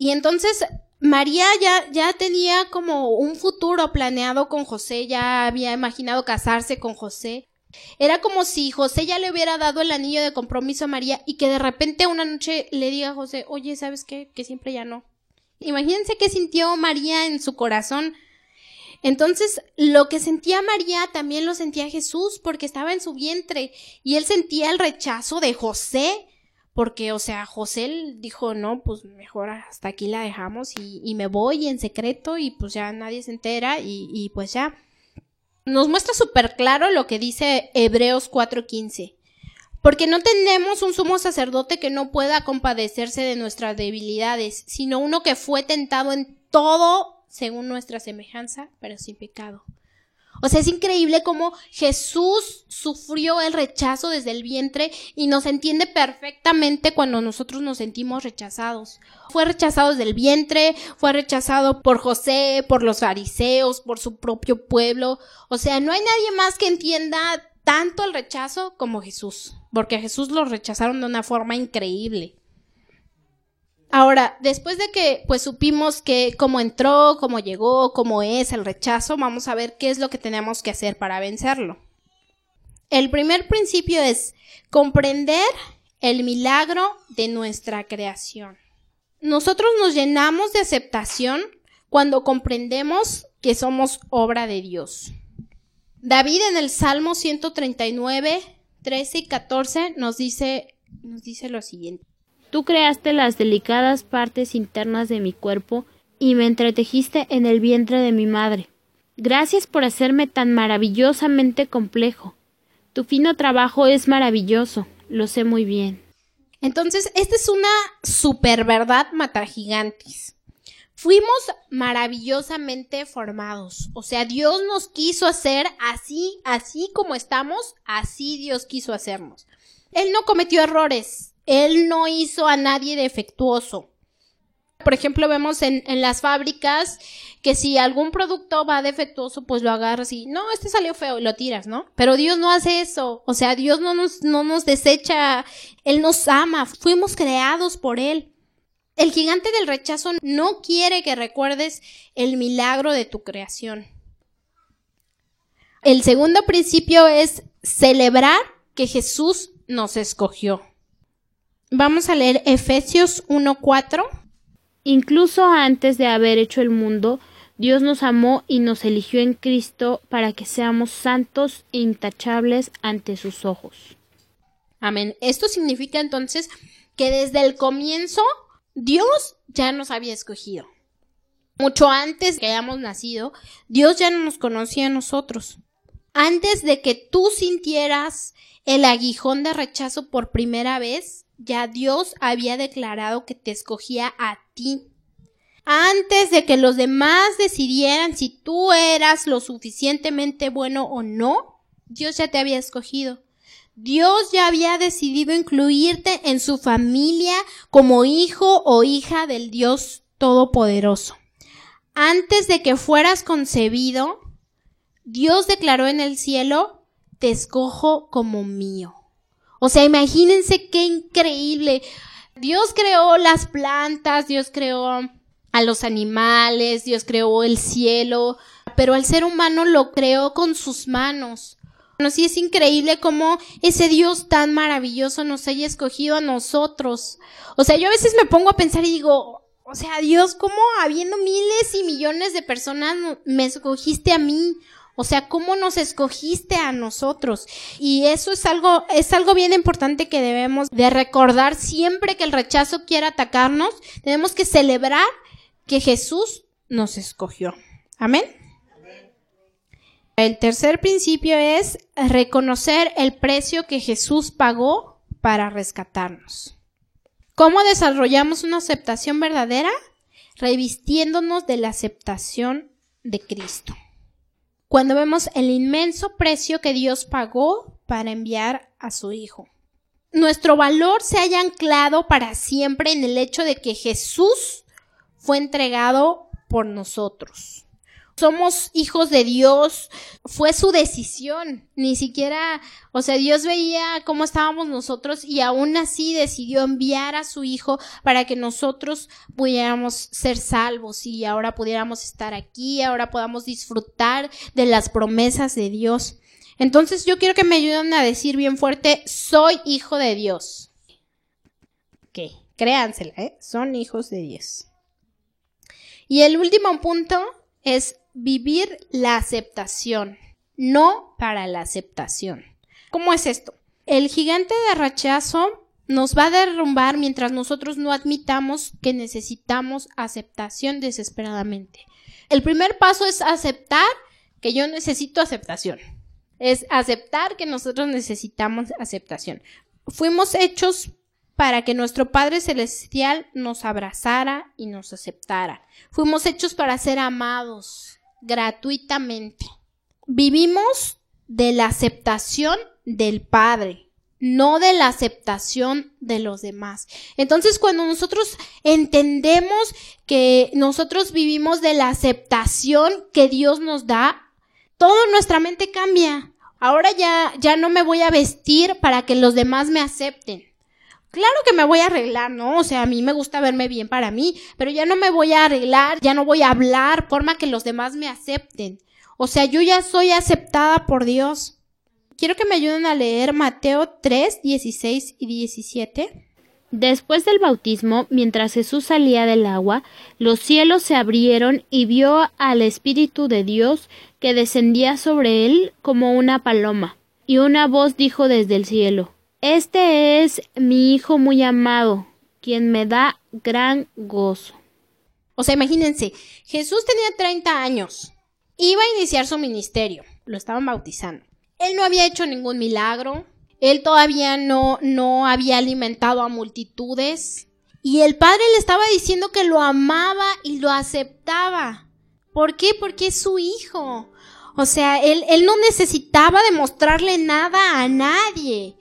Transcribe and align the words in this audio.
Y 0.00 0.12
entonces 0.12 0.64
María 0.98 1.44
ya, 1.60 1.90
ya 1.92 2.14
tenía 2.14 2.70
como 2.70 3.10
un 3.10 3.36
futuro 3.36 3.92
planeado 3.92 4.48
con 4.48 4.64
José, 4.64 5.06
ya 5.06 5.46
había 5.46 5.72
imaginado 5.72 6.24
casarse 6.24 6.78
con 6.78 6.94
José. 6.94 7.46
Era 7.98 8.22
como 8.22 8.46
si 8.46 8.70
José 8.70 9.04
ya 9.04 9.18
le 9.18 9.30
hubiera 9.30 9.58
dado 9.58 9.82
el 9.82 9.90
anillo 9.92 10.22
de 10.22 10.32
compromiso 10.32 10.86
a 10.86 10.88
María 10.88 11.20
y 11.26 11.36
que 11.36 11.50
de 11.50 11.58
repente 11.58 12.06
una 12.06 12.24
noche 12.24 12.66
le 12.70 12.88
diga 12.88 13.10
a 13.10 13.14
José, 13.14 13.44
oye, 13.46 13.76
¿sabes 13.76 14.04
qué? 14.04 14.30
Que 14.34 14.42
siempre 14.42 14.72
ya 14.72 14.86
no. 14.86 15.04
Imagínense 15.58 16.16
qué 16.16 16.30
sintió 16.30 16.78
María 16.78 17.26
en 17.26 17.38
su 17.38 17.54
corazón. 17.54 18.14
Entonces, 19.02 19.60
lo 19.76 20.08
que 20.08 20.18
sentía 20.18 20.62
María 20.62 21.10
también 21.12 21.44
lo 21.44 21.54
sentía 21.54 21.90
Jesús 21.90 22.40
porque 22.42 22.64
estaba 22.64 22.94
en 22.94 23.02
su 23.02 23.12
vientre 23.12 23.74
y 24.02 24.16
él 24.16 24.24
sentía 24.24 24.70
el 24.70 24.78
rechazo 24.78 25.40
de 25.40 25.52
José 25.52 26.26
porque, 26.74 27.12
o 27.12 27.18
sea, 27.18 27.46
José 27.46 28.14
dijo, 28.16 28.54
no, 28.54 28.82
pues 28.82 29.04
mejor 29.04 29.50
hasta 29.50 29.88
aquí 29.88 30.06
la 30.06 30.22
dejamos 30.22 30.76
y, 30.78 31.00
y 31.04 31.14
me 31.14 31.26
voy 31.26 31.66
en 31.68 31.78
secreto 31.78 32.38
y 32.38 32.52
pues 32.52 32.72
ya 32.72 32.92
nadie 32.92 33.22
se 33.22 33.32
entera 33.32 33.80
y, 33.80 34.08
y 34.12 34.30
pues 34.30 34.52
ya 34.52 34.74
nos 35.64 35.88
muestra 35.88 36.14
súper 36.14 36.56
claro 36.56 36.90
lo 36.90 37.06
que 37.06 37.18
dice 37.18 37.70
Hebreos 37.74 38.30
4:15. 38.30 39.14
Porque 39.82 40.06
no 40.06 40.20
tenemos 40.20 40.82
un 40.82 40.92
sumo 40.92 41.18
sacerdote 41.18 41.78
que 41.78 41.88
no 41.88 42.10
pueda 42.10 42.44
compadecerse 42.44 43.22
de 43.22 43.36
nuestras 43.36 43.76
debilidades, 43.76 44.64
sino 44.66 44.98
uno 44.98 45.22
que 45.22 45.36
fue 45.36 45.62
tentado 45.62 46.12
en 46.12 46.36
todo 46.50 47.24
según 47.28 47.68
nuestra 47.68 47.98
semejanza, 47.98 48.68
pero 48.80 48.98
sin 48.98 49.16
pecado. 49.16 49.64
O 50.40 50.48
sea, 50.48 50.60
es 50.60 50.68
increíble 50.68 51.22
cómo 51.22 51.52
Jesús 51.70 52.64
sufrió 52.68 53.40
el 53.40 53.52
rechazo 53.52 54.08
desde 54.08 54.30
el 54.30 54.42
vientre 54.42 54.90
y 55.14 55.26
nos 55.26 55.46
entiende 55.46 55.86
perfectamente 55.86 56.92
cuando 56.94 57.20
nosotros 57.20 57.62
nos 57.62 57.78
sentimos 57.78 58.24
rechazados. 58.24 59.00
Fue 59.30 59.44
rechazado 59.44 59.90
desde 59.90 60.04
el 60.04 60.14
vientre, 60.14 60.74
fue 60.96 61.12
rechazado 61.12 61.82
por 61.82 61.98
José, 61.98 62.64
por 62.68 62.82
los 62.82 63.00
fariseos, 63.00 63.80
por 63.80 63.98
su 63.98 64.16
propio 64.16 64.66
pueblo. 64.66 65.18
O 65.48 65.58
sea, 65.58 65.80
no 65.80 65.92
hay 65.92 66.00
nadie 66.00 66.36
más 66.36 66.56
que 66.56 66.68
entienda 66.68 67.18
tanto 67.64 68.04
el 68.04 68.14
rechazo 68.14 68.74
como 68.76 69.02
Jesús, 69.02 69.54
porque 69.72 69.96
a 69.96 70.00
Jesús 70.00 70.30
lo 70.30 70.44
rechazaron 70.44 71.00
de 71.00 71.06
una 71.06 71.22
forma 71.22 71.54
increíble. 71.54 72.39
Ahora, 73.92 74.36
después 74.40 74.78
de 74.78 74.90
que 74.92 75.24
pues 75.26 75.42
supimos 75.42 76.00
que 76.00 76.34
cómo 76.38 76.60
entró, 76.60 77.16
cómo 77.18 77.40
llegó, 77.40 77.92
cómo 77.92 78.22
es 78.22 78.52
el 78.52 78.64
rechazo, 78.64 79.16
vamos 79.16 79.48
a 79.48 79.54
ver 79.54 79.76
qué 79.78 79.90
es 79.90 79.98
lo 79.98 80.10
que 80.10 80.18
tenemos 80.18 80.62
que 80.62 80.70
hacer 80.70 80.96
para 80.96 81.18
vencerlo. 81.18 81.78
El 82.88 83.10
primer 83.10 83.48
principio 83.48 84.00
es 84.00 84.34
comprender 84.70 85.44
el 86.00 86.22
milagro 86.22 86.96
de 87.08 87.28
nuestra 87.28 87.84
creación. 87.84 88.58
Nosotros 89.20 89.68
nos 89.80 89.94
llenamos 89.94 90.52
de 90.52 90.60
aceptación 90.60 91.42
cuando 91.88 92.22
comprendemos 92.22 93.26
que 93.40 93.54
somos 93.54 94.00
obra 94.08 94.46
de 94.46 94.62
Dios. 94.62 95.12
David 95.96 96.40
en 96.50 96.56
el 96.56 96.70
Salmo 96.70 97.14
139, 97.14 98.40
13 98.82 99.18
y 99.18 99.26
14 99.26 99.94
nos 99.96 100.16
dice, 100.16 100.78
nos 101.02 101.22
dice 101.22 101.48
lo 101.48 101.60
siguiente. 101.60 102.09
Tú 102.50 102.64
creaste 102.64 103.12
las 103.12 103.38
delicadas 103.38 104.02
partes 104.02 104.54
internas 104.54 105.08
de 105.08 105.20
mi 105.20 105.32
cuerpo 105.32 105.86
y 106.18 106.34
me 106.34 106.46
entretejiste 106.46 107.26
en 107.30 107.46
el 107.46 107.60
vientre 107.60 107.98
de 107.98 108.12
mi 108.12 108.26
madre. 108.26 108.68
Gracias 109.16 109.66
por 109.66 109.84
hacerme 109.84 110.26
tan 110.26 110.52
maravillosamente 110.52 111.66
complejo. 111.66 112.34
Tu 112.92 113.04
fino 113.04 113.36
trabajo 113.36 113.86
es 113.86 114.08
maravilloso, 114.08 114.86
lo 115.08 115.26
sé 115.26 115.44
muy 115.44 115.64
bien. 115.64 116.02
Entonces, 116.60 117.10
esta 117.14 117.36
es 117.36 117.48
una 117.48 117.68
super 118.02 118.64
verdad 118.64 119.06
mata 119.12 119.46
gigantes. 119.46 120.36
Fuimos 120.94 121.52
maravillosamente 121.70 123.06
formados. 123.06 123.88
O 123.94 124.02
sea, 124.02 124.26
Dios 124.26 124.60
nos 124.66 124.88
quiso 124.88 125.26
hacer 125.26 125.66
así, 125.78 126.40
así 126.44 126.90
como 126.94 127.14
estamos, 127.14 127.74
así 127.86 128.36
Dios 128.36 128.66
quiso 128.66 128.92
hacernos. 128.92 129.46
Él 129.92 130.12
no 130.12 130.22
cometió 130.22 130.62
errores. 130.62 131.29
Él 131.50 131.88
no 131.88 132.06
hizo 132.06 132.46
a 132.46 132.56
nadie 132.56 132.94
defectuoso. 132.94 133.90
Por 134.84 134.94
ejemplo, 134.94 135.26
vemos 135.26 135.62
en, 135.62 135.82
las 136.00 136.20
fábricas 136.20 137.00
que 137.42 137.56
si 137.56 137.76
algún 137.76 138.12
producto 138.12 138.64
va 138.64 138.82
defectuoso, 138.82 139.42
pues 139.42 139.60
lo 139.60 139.72
agarras 139.72 140.12
y 140.12 140.26
no, 140.26 140.48
este 140.52 140.68
salió 140.68 140.94
feo 140.94 141.18
y 141.18 141.22
lo 141.22 141.34
tiras, 141.34 141.66
¿no? 141.66 141.86
Pero 141.96 142.16
Dios 142.16 142.38
no 142.38 142.52
hace 142.52 142.80
eso. 142.80 143.24
O 143.26 143.34
sea, 143.34 143.56
Dios 143.56 143.80
no 143.80 143.94
nos, 143.94 144.22
no 144.22 144.44
nos 144.44 144.64
desecha, 144.64 145.44
Él 145.82 146.00
nos 146.00 146.28
ama, 146.28 146.66
fuimos 146.66 147.16
creados 147.16 147.76
por 147.76 147.98
Él. 147.98 148.32
El 148.94 149.10
gigante 149.10 149.50
del 149.50 149.66
rechazo 149.66 150.12
no 150.22 150.60
quiere 150.60 151.02
que 151.02 151.16
recuerdes 151.16 151.82
el 152.14 152.36
milagro 152.36 152.92
de 152.92 153.06
tu 153.06 153.24
creación. 153.24 153.88
El 155.82 156.04
segundo 156.04 156.42
principio 156.46 157.08
es 157.08 157.42
celebrar 157.60 158.38
que 158.76 158.86
Jesús 158.86 159.50
nos 159.66 159.96
escogió. 159.96 160.69
Vamos 161.72 162.08
a 162.08 162.16
leer 162.16 162.42
Efesios 162.46 163.24
1.4. 163.28 164.02
Incluso 164.82 165.44
antes 165.44 165.98
de 165.98 166.08
haber 166.08 166.36
hecho 166.38 166.60
el 166.60 166.70
mundo, 166.70 167.20
Dios 167.58 167.80
nos 167.80 168.02
amó 168.02 168.42
y 168.48 168.58
nos 168.58 168.84
eligió 168.84 169.20
en 169.20 169.34
Cristo 169.34 170.00
para 170.08 170.32
que 170.32 170.46
seamos 170.46 170.90
santos 170.90 171.64
e 171.72 171.78
intachables 171.78 172.72
ante 172.82 173.16
sus 173.16 173.44
ojos. 173.44 173.96
Amén. 174.80 175.14
Esto 175.20 175.46
significa 175.46 176.00
entonces 176.00 176.48
que 176.96 177.10
desde 177.10 177.44
el 177.44 177.54
comienzo 177.54 178.22
Dios 178.74 179.36
ya 179.46 179.70
nos 179.70 179.92
había 179.92 180.12
escogido. 180.12 180.66
Mucho 181.56 181.88
antes 181.88 182.40
que 182.40 182.46
hayamos 182.46 182.80
nacido, 182.80 183.32
Dios 183.68 183.96
ya 183.96 184.10
no 184.10 184.18
nos 184.18 184.38
conocía 184.38 184.86
a 184.86 184.90
nosotros. 184.90 185.58
Antes 186.14 186.62
de 186.64 186.80
que 186.80 186.96
tú 186.96 187.28
sintieras 187.32 188.34
el 188.64 188.84
aguijón 188.84 189.44
de 189.44 189.52
rechazo 189.52 190.10
por 190.10 190.32
primera 190.32 190.80
vez, 190.80 191.26
ya 191.42 191.66
Dios 191.66 192.14
había 192.20 192.56
declarado 192.56 193.24
que 193.24 193.34
te 193.34 193.50
escogía 193.50 194.14
a 194.18 194.38
ti. 194.54 194.88
Antes 195.64 196.30
de 196.30 196.44
que 196.44 196.56
los 196.56 196.76
demás 196.76 197.38
decidieran 197.38 198.16
si 198.16 198.28
tú 198.28 198.72
eras 198.72 199.26
lo 199.26 199.40
suficientemente 199.40 200.50
bueno 200.50 200.84
o 200.84 201.02
no, 201.02 201.62
Dios 201.86 202.18
ya 202.18 202.28
te 202.28 202.38
había 202.38 202.58
escogido. 202.58 203.22
Dios 203.74 204.30
ya 204.32 204.46
había 204.46 204.76
decidido 204.76 205.32
incluirte 205.32 206.20
en 206.24 206.40
su 206.40 206.58
familia 206.58 207.34
como 207.70 208.04
hijo 208.04 208.62
o 208.64 208.82
hija 208.82 209.26
del 209.26 209.50
Dios 209.50 210.02
Todopoderoso. 210.18 211.16
Antes 211.94 212.46
de 212.48 212.62
que 212.62 212.76
fueras 212.76 213.22
concebido, 213.22 214.20
Dios 215.04 215.46
declaró 215.46 215.86
en 215.86 216.00
el 216.00 216.18
cielo, 216.18 216.84
te 217.18 217.30
escojo 217.30 218.10
como 218.10 218.44
mío. 218.44 218.99
O 219.60 219.68
sea, 219.68 219.84
imagínense 219.84 220.68
qué 220.68 220.82
increíble. 220.82 221.82
Dios 222.34 222.72
creó 222.74 223.18
las 223.18 223.46
plantas, 223.46 224.26
Dios 224.26 224.50
creó 224.52 224.88
a 225.52 225.62
los 225.62 225.84
animales, 225.84 226.84
Dios 226.84 227.04
creó 227.04 227.44
el 227.44 227.58
cielo, 227.58 228.38
pero 228.74 228.94
al 228.94 229.04
ser 229.04 229.22
humano 229.22 229.64
lo 229.64 229.92
creó 229.92 230.32
con 230.32 230.54
sus 230.54 230.88
manos. 230.88 231.58
Bueno, 231.98 232.10
sí 232.10 232.24
es 232.24 232.38
increíble 232.38 232.98
cómo 232.98 233.38
ese 233.60 233.90
Dios 233.90 234.30
tan 234.30 234.54
maravilloso 234.54 235.22
nos 235.22 235.46
haya 235.46 235.66
escogido 235.66 236.16
a 236.16 236.22
nosotros. 236.22 237.18
O 237.58 237.64
sea, 237.64 237.76
yo 237.76 237.88
a 237.88 237.90
veces 237.90 238.14
me 238.16 238.24
pongo 238.24 238.48
a 238.48 238.56
pensar 238.56 238.82
y 238.86 238.90
digo, 238.90 239.42
o 239.64 239.74
sea, 239.74 240.00
Dios, 240.00 240.34
¿cómo 240.34 240.54
habiendo 240.82 241.18
miles 241.18 241.74
y 241.74 241.84
millones 241.84 242.32
de 242.32 242.40
personas 242.40 242.96
me 243.26 243.44
escogiste 243.44 244.12
a 244.12 244.18
mí? 244.18 244.56
O 245.00 245.04
sea, 245.04 245.28
cómo 245.28 245.56
nos 245.56 245.78
escogiste 245.78 246.56
a 246.56 246.72
nosotros. 246.72 247.46
Y 247.78 248.04
eso 248.04 248.32
es 248.32 248.44
algo, 248.44 248.84
es 248.94 249.14
algo 249.14 249.32
bien 249.32 249.54
importante 249.54 250.10
que 250.10 250.20
debemos 250.20 250.68
de 250.68 250.90
recordar 250.90 251.54
siempre 251.54 252.18
que 252.18 252.24
el 252.24 252.32
rechazo 252.32 252.84
quiera 252.84 253.06
atacarnos. 253.06 253.70
Tenemos 254.02 254.32
que 254.32 254.44
celebrar 254.44 255.06
que 255.64 255.80
Jesús 255.80 256.44
nos 256.68 256.98
escogió. 256.98 257.54
Amén. 257.96 258.24
El 260.16 260.38
tercer 260.38 260.80
principio 260.80 261.34
es 261.34 261.78
reconocer 261.96 262.92
el 262.98 263.14
precio 263.14 263.66
que 263.66 263.80
Jesús 263.80 264.30
pagó 264.30 265.00
para 265.22 265.48
rescatarnos. 265.48 266.58
¿Cómo 267.34 267.62
desarrollamos 267.62 268.44
una 268.44 268.58
aceptación 268.58 269.18
verdadera? 269.18 269.70
Revistiéndonos 270.36 271.46
de 271.46 271.56
la 271.56 271.70
aceptación 271.70 272.70
de 273.02 273.20
Cristo 273.20 273.74
cuando 274.70 274.94
vemos 274.94 275.28
el 275.34 275.50
inmenso 275.50 276.16
precio 276.16 276.60
que 276.60 276.72
Dios 276.72 277.04
pagó 277.04 277.80
para 277.86 278.12
enviar 278.12 278.70
a 278.78 278.92
su 278.92 279.10
Hijo. 279.10 279.48
Nuestro 280.12 280.56
valor 280.56 281.02
se 281.02 281.18
haya 281.18 281.40
anclado 281.40 282.06
para 282.06 282.36
siempre 282.36 282.92
en 282.92 283.02
el 283.02 283.18
hecho 283.18 283.42
de 283.42 283.56
que 283.56 283.74
Jesús 283.74 284.64
fue 285.16 285.38
entregado 285.38 286.30
por 286.48 286.66
nosotros 286.66 287.66
somos 288.20 288.70
hijos 288.74 289.10
de 289.10 289.24
Dios, 289.24 289.88
fue 290.24 290.52
su 290.52 290.70
decisión, 290.70 291.68
ni 291.74 291.96
siquiera, 291.96 292.60
o 292.92 293.00
sea, 293.02 293.16
Dios 293.16 293.44
veía 293.44 294.02
cómo 294.04 294.24
estábamos 294.24 294.68
nosotros 294.68 295.24
y 295.24 295.40
aún 295.40 295.76
así 295.76 296.14
decidió 296.14 296.62
enviar 296.62 297.14
a 297.14 297.24
su 297.24 297.42
hijo 297.42 297.80
para 298.04 298.26
que 298.26 298.36
nosotros 298.36 299.08
pudiéramos 299.34 299.94
ser 300.12 300.36
salvos 300.36 301.06
y 301.06 301.24
ahora 301.24 301.54
pudiéramos 301.54 302.04
estar 302.04 302.34
aquí, 302.34 302.82
ahora 302.82 303.10
podamos 303.10 303.46
disfrutar 303.46 304.30
de 304.54 304.66
las 304.66 304.90
promesas 304.90 305.54
de 305.54 305.70
Dios. 305.70 306.18
Entonces 306.58 307.06
yo 307.06 307.18
quiero 307.18 307.34
que 307.34 307.44
me 307.44 307.56
ayuden 307.56 307.94
a 307.94 308.04
decir 308.04 308.36
bien 308.36 308.58
fuerte, 308.58 309.02
soy 309.06 309.60
hijo 309.64 309.96
de 309.96 310.14
Dios. 310.14 310.72
Ok, 312.08 312.32
créansela, 312.56 313.14
¿eh? 313.16 313.38
Son 313.40 313.74
hijos 313.74 314.10
de 314.10 314.18
Dios. 314.18 314.66
Y 316.06 316.22
el 316.22 316.36
último 316.36 316.80
punto 316.80 317.18
es 317.62 317.99
vivir 318.14 318.86
la 318.90 319.16
aceptación, 319.16 320.18
no 320.56 321.14
para 321.18 321.46
la 321.46 321.60
aceptación. 321.60 322.44
¿Cómo 322.90 323.12
es 323.12 323.26
esto? 323.26 323.54
El 323.86 324.08
gigante 324.08 324.54
de 324.68 324.74
rechazo 324.74 325.66
nos 325.86 326.16
va 326.16 326.26
a 326.26 326.30
derrumbar 326.30 326.96
mientras 326.96 327.32
nosotros 327.32 327.76
no 327.76 327.92
admitamos 327.92 328.72
que 328.80 328.92
necesitamos 328.92 329.88
aceptación 329.96 330.80
desesperadamente. 330.80 331.86
El 332.28 332.42
primer 332.42 332.78
paso 332.78 333.06
es 333.06 333.20
aceptar 333.20 333.86
que 334.40 334.52
yo 334.54 334.66
necesito 334.68 335.20
aceptación. 335.20 335.78
Es 336.38 336.64
aceptar 336.70 337.36
que 337.36 337.44
nosotros 337.44 337.88
necesitamos 337.88 338.68
aceptación. 338.78 339.42
Fuimos 339.88 340.34
hechos 340.34 340.92
para 341.34 341.62
que 341.62 341.74
nuestro 341.74 342.12
Padre 342.12 342.40
Celestial 342.40 343.26
nos 343.34 343.64
abrazara 343.64 344.52
y 344.56 344.66
nos 344.66 344.92
aceptara. 344.92 345.66
Fuimos 345.90 346.26
hechos 346.26 346.54
para 346.54 346.78
ser 346.78 346.98
amados, 346.98 347.99
gratuitamente. 348.22 349.46
Vivimos 350.06 350.98
de 351.28 351.52
la 351.52 351.66
aceptación 351.66 352.58
del 352.84 353.20
Padre, 353.20 353.90
no 354.18 354.58
de 354.58 354.72
la 354.72 354.88
aceptación 354.88 355.94
de 356.00 356.18
los 356.18 356.42
demás. 356.42 356.88
Entonces, 357.16 357.58
cuando 357.58 357.86
nosotros 357.86 358.36
entendemos 358.64 359.74
que 360.06 360.50
nosotros 360.54 361.12
vivimos 361.12 361.60
de 361.60 361.74
la 361.74 361.88
aceptación 361.88 362.92
que 363.12 363.28
Dios 363.28 363.60
nos 363.60 363.86
da, 363.86 364.30
toda 364.76 365.06
nuestra 365.10 365.40
mente 365.40 365.70
cambia. 365.70 366.32
Ahora 366.58 366.90
ya, 366.92 367.32
ya 367.38 367.56
no 367.56 367.70
me 367.70 367.82
voy 367.82 368.02
a 368.02 368.10
vestir 368.10 368.76
para 368.80 369.06
que 369.06 369.14
los 369.14 369.34
demás 369.34 369.68
me 369.68 369.80
acepten. 369.80 370.49
Claro 371.10 371.34
que 371.44 371.52
me 371.52 371.64
voy 371.64 371.80
a 371.80 371.86
arreglar, 371.86 372.30
¿no? 372.30 372.58
O 372.58 372.64
sea, 372.64 372.82
a 372.82 372.86
mí 372.86 373.02
me 373.02 373.12
gusta 373.12 373.40
verme 373.40 373.66
bien 373.66 373.88
para 373.88 374.10
mí, 374.10 374.40
pero 374.56 374.70
ya 374.70 374.86
no 374.86 374.94
me 374.94 375.10
voy 375.10 375.32
a 375.32 375.44
arreglar, 375.44 375.98
ya 376.00 376.14
no 376.14 376.24
voy 376.24 376.42
a 376.42 376.50
hablar, 376.50 377.08
forma 377.08 377.36
que 377.36 377.46
los 377.46 377.64
demás 377.64 377.96
me 377.96 378.08
acepten. 378.08 378.78
O 379.16 379.26
sea, 379.26 379.44
yo 379.44 379.60
ya 379.60 379.82
soy 379.82 380.12
aceptada 380.12 380.86
por 380.86 381.04
Dios. 381.04 381.58
Quiero 382.16 382.36
que 382.36 382.44
me 382.44 382.54
ayuden 382.54 382.86
a 382.86 382.94
leer 382.94 383.32
Mateo 383.32 383.88
3, 384.00 384.42
16 384.42 385.16
y 385.18 385.26
17. 385.26 386.26
Después 386.70 387.24
del 387.24 387.40
bautismo, 387.40 388.06
mientras 388.10 388.52
Jesús 388.52 388.84
salía 388.84 389.26
del 389.26 389.44
agua, 389.46 389.82
los 390.18 390.38
cielos 390.38 390.84
se 390.84 390.94
abrieron 390.94 391.64
y 391.68 391.86
vio 391.86 392.30
al 392.38 392.62
Espíritu 392.62 393.26
de 393.26 393.42
Dios 393.42 393.90
que 394.20 394.34
descendía 394.34 394.96
sobre 394.96 395.46
él 395.46 395.72
como 395.82 396.12
una 396.12 396.44
paloma. 396.44 396.96
Y 397.26 397.38
una 397.38 397.66
voz 397.66 397.96
dijo 397.96 398.28
desde 398.28 398.54
el 398.54 398.66
cielo, 398.66 399.12
este 399.40 400.22
es 400.22 400.42
mi 400.54 400.94
hijo 400.94 401.18
muy 401.18 401.42
amado, 401.42 402.06
quien 402.40 402.70
me 402.70 402.86
da 402.86 403.20
gran 403.32 403.88
gozo. 403.96 404.54
O 405.34 405.42
sea, 405.42 405.54
imagínense, 405.54 406.12
Jesús 406.44 406.84
tenía 406.84 407.16
30 407.16 407.62
años, 407.62 408.12
iba 408.56 408.82
a 408.82 408.98
iniciar 408.98 409.26
su 409.26 409.38
ministerio, 409.38 410.04
lo 410.26 410.36
estaban 410.36 410.66
bautizando. 410.66 411.24
Él 411.58 411.76
no 411.76 411.84
había 411.84 412.06
hecho 412.06 412.26
ningún 412.26 412.58
milagro, 412.58 413.24
él 413.60 413.82
todavía 413.82 414.36
no, 414.36 414.78
no 414.82 415.26
había 415.26 415.58
alimentado 415.58 416.22
a 416.22 416.28
multitudes, 416.28 417.48
y 417.82 418.02
el 418.02 418.16
padre 418.16 418.42
le 418.52 418.58
estaba 418.58 418.82
diciendo 418.92 419.30
que 419.32 419.44
lo 419.44 419.60
amaba 419.60 420.26
y 420.42 420.58
lo 420.58 420.70
aceptaba. 420.70 421.88
¿Por 422.32 422.56
qué? 422.56 422.74
Porque 422.78 423.06
es 423.06 423.20
su 423.20 423.38
hijo. 423.38 424.12
O 424.56 424.66
sea, 424.66 425.02
él, 425.02 425.24
él 425.28 425.46
no 425.46 425.56
necesitaba 425.56 426.42
demostrarle 426.42 427.16
nada 427.16 427.80
a 427.80 427.88
nadie. 427.88 428.76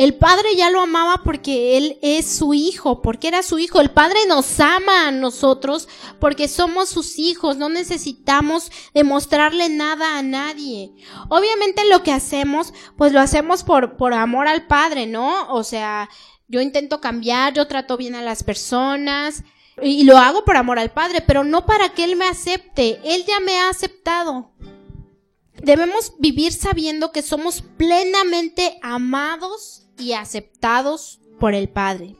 El 0.00 0.14
Padre 0.14 0.56
ya 0.56 0.70
lo 0.70 0.80
amaba 0.80 1.22
porque 1.22 1.76
Él 1.76 1.98
es 2.00 2.24
su 2.24 2.54
hijo, 2.54 3.02
porque 3.02 3.28
era 3.28 3.42
su 3.42 3.58
hijo. 3.58 3.82
El 3.82 3.90
Padre 3.90 4.20
nos 4.26 4.58
ama 4.58 5.08
a 5.08 5.10
nosotros 5.10 5.88
porque 6.18 6.48
somos 6.48 6.88
sus 6.88 7.18
hijos. 7.18 7.58
No 7.58 7.68
necesitamos 7.68 8.72
demostrarle 8.94 9.68
nada 9.68 10.16
a 10.16 10.22
nadie. 10.22 10.90
Obviamente 11.28 11.84
lo 11.84 12.02
que 12.02 12.12
hacemos, 12.12 12.72
pues 12.96 13.12
lo 13.12 13.20
hacemos 13.20 13.62
por, 13.62 13.98
por 13.98 14.14
amor 14.14 14.48
al 14.48 14.66
Padre, 14.66 15.06
¿no? 15.06 15.52
O 15.52 15.64
sea, 15.64 16.08
yo 16.48 16.62
intento 16.62 17.02
cambiar, 17.02 17.52
yo 17.52 17.68
trato 17.68 17.98
bien 17.98 18.14
a 18.14 18.22
las 18.22 18.42
personas 18.42 19.44
y 19.82 20.04
lo 20.04 20.16
hago 20.16 20.46
por 20.46 20.56
amor 20.56 20.78
al 20.78 20.92
Padre, 20.92 21.20
pero 21.20 21.44
no 21.44 21.66
para 21.66 21.90
que 21.90 22.04
Él 22.04 22.16
me 22.16 22.24
acepte. 22.24 22.98
Él 23.04 23.26
ya 23.26 23.38
me 23.38 23.58
ha 23.58 23.68
aceptado. 23.68 24.50
Debemos 25.62 26.14
vivir 26.18 26.54
sabiendo 26.54 27.12
que 27.12 27.20
somos 27.20 27.60
plenamente 27.60 28.78
amados 28.80 29.80
y 30.00 30.14
aceptados 30.14 31.20
por 31.38 31.54
el 31.54 31.68
Padre. 31.68 32.16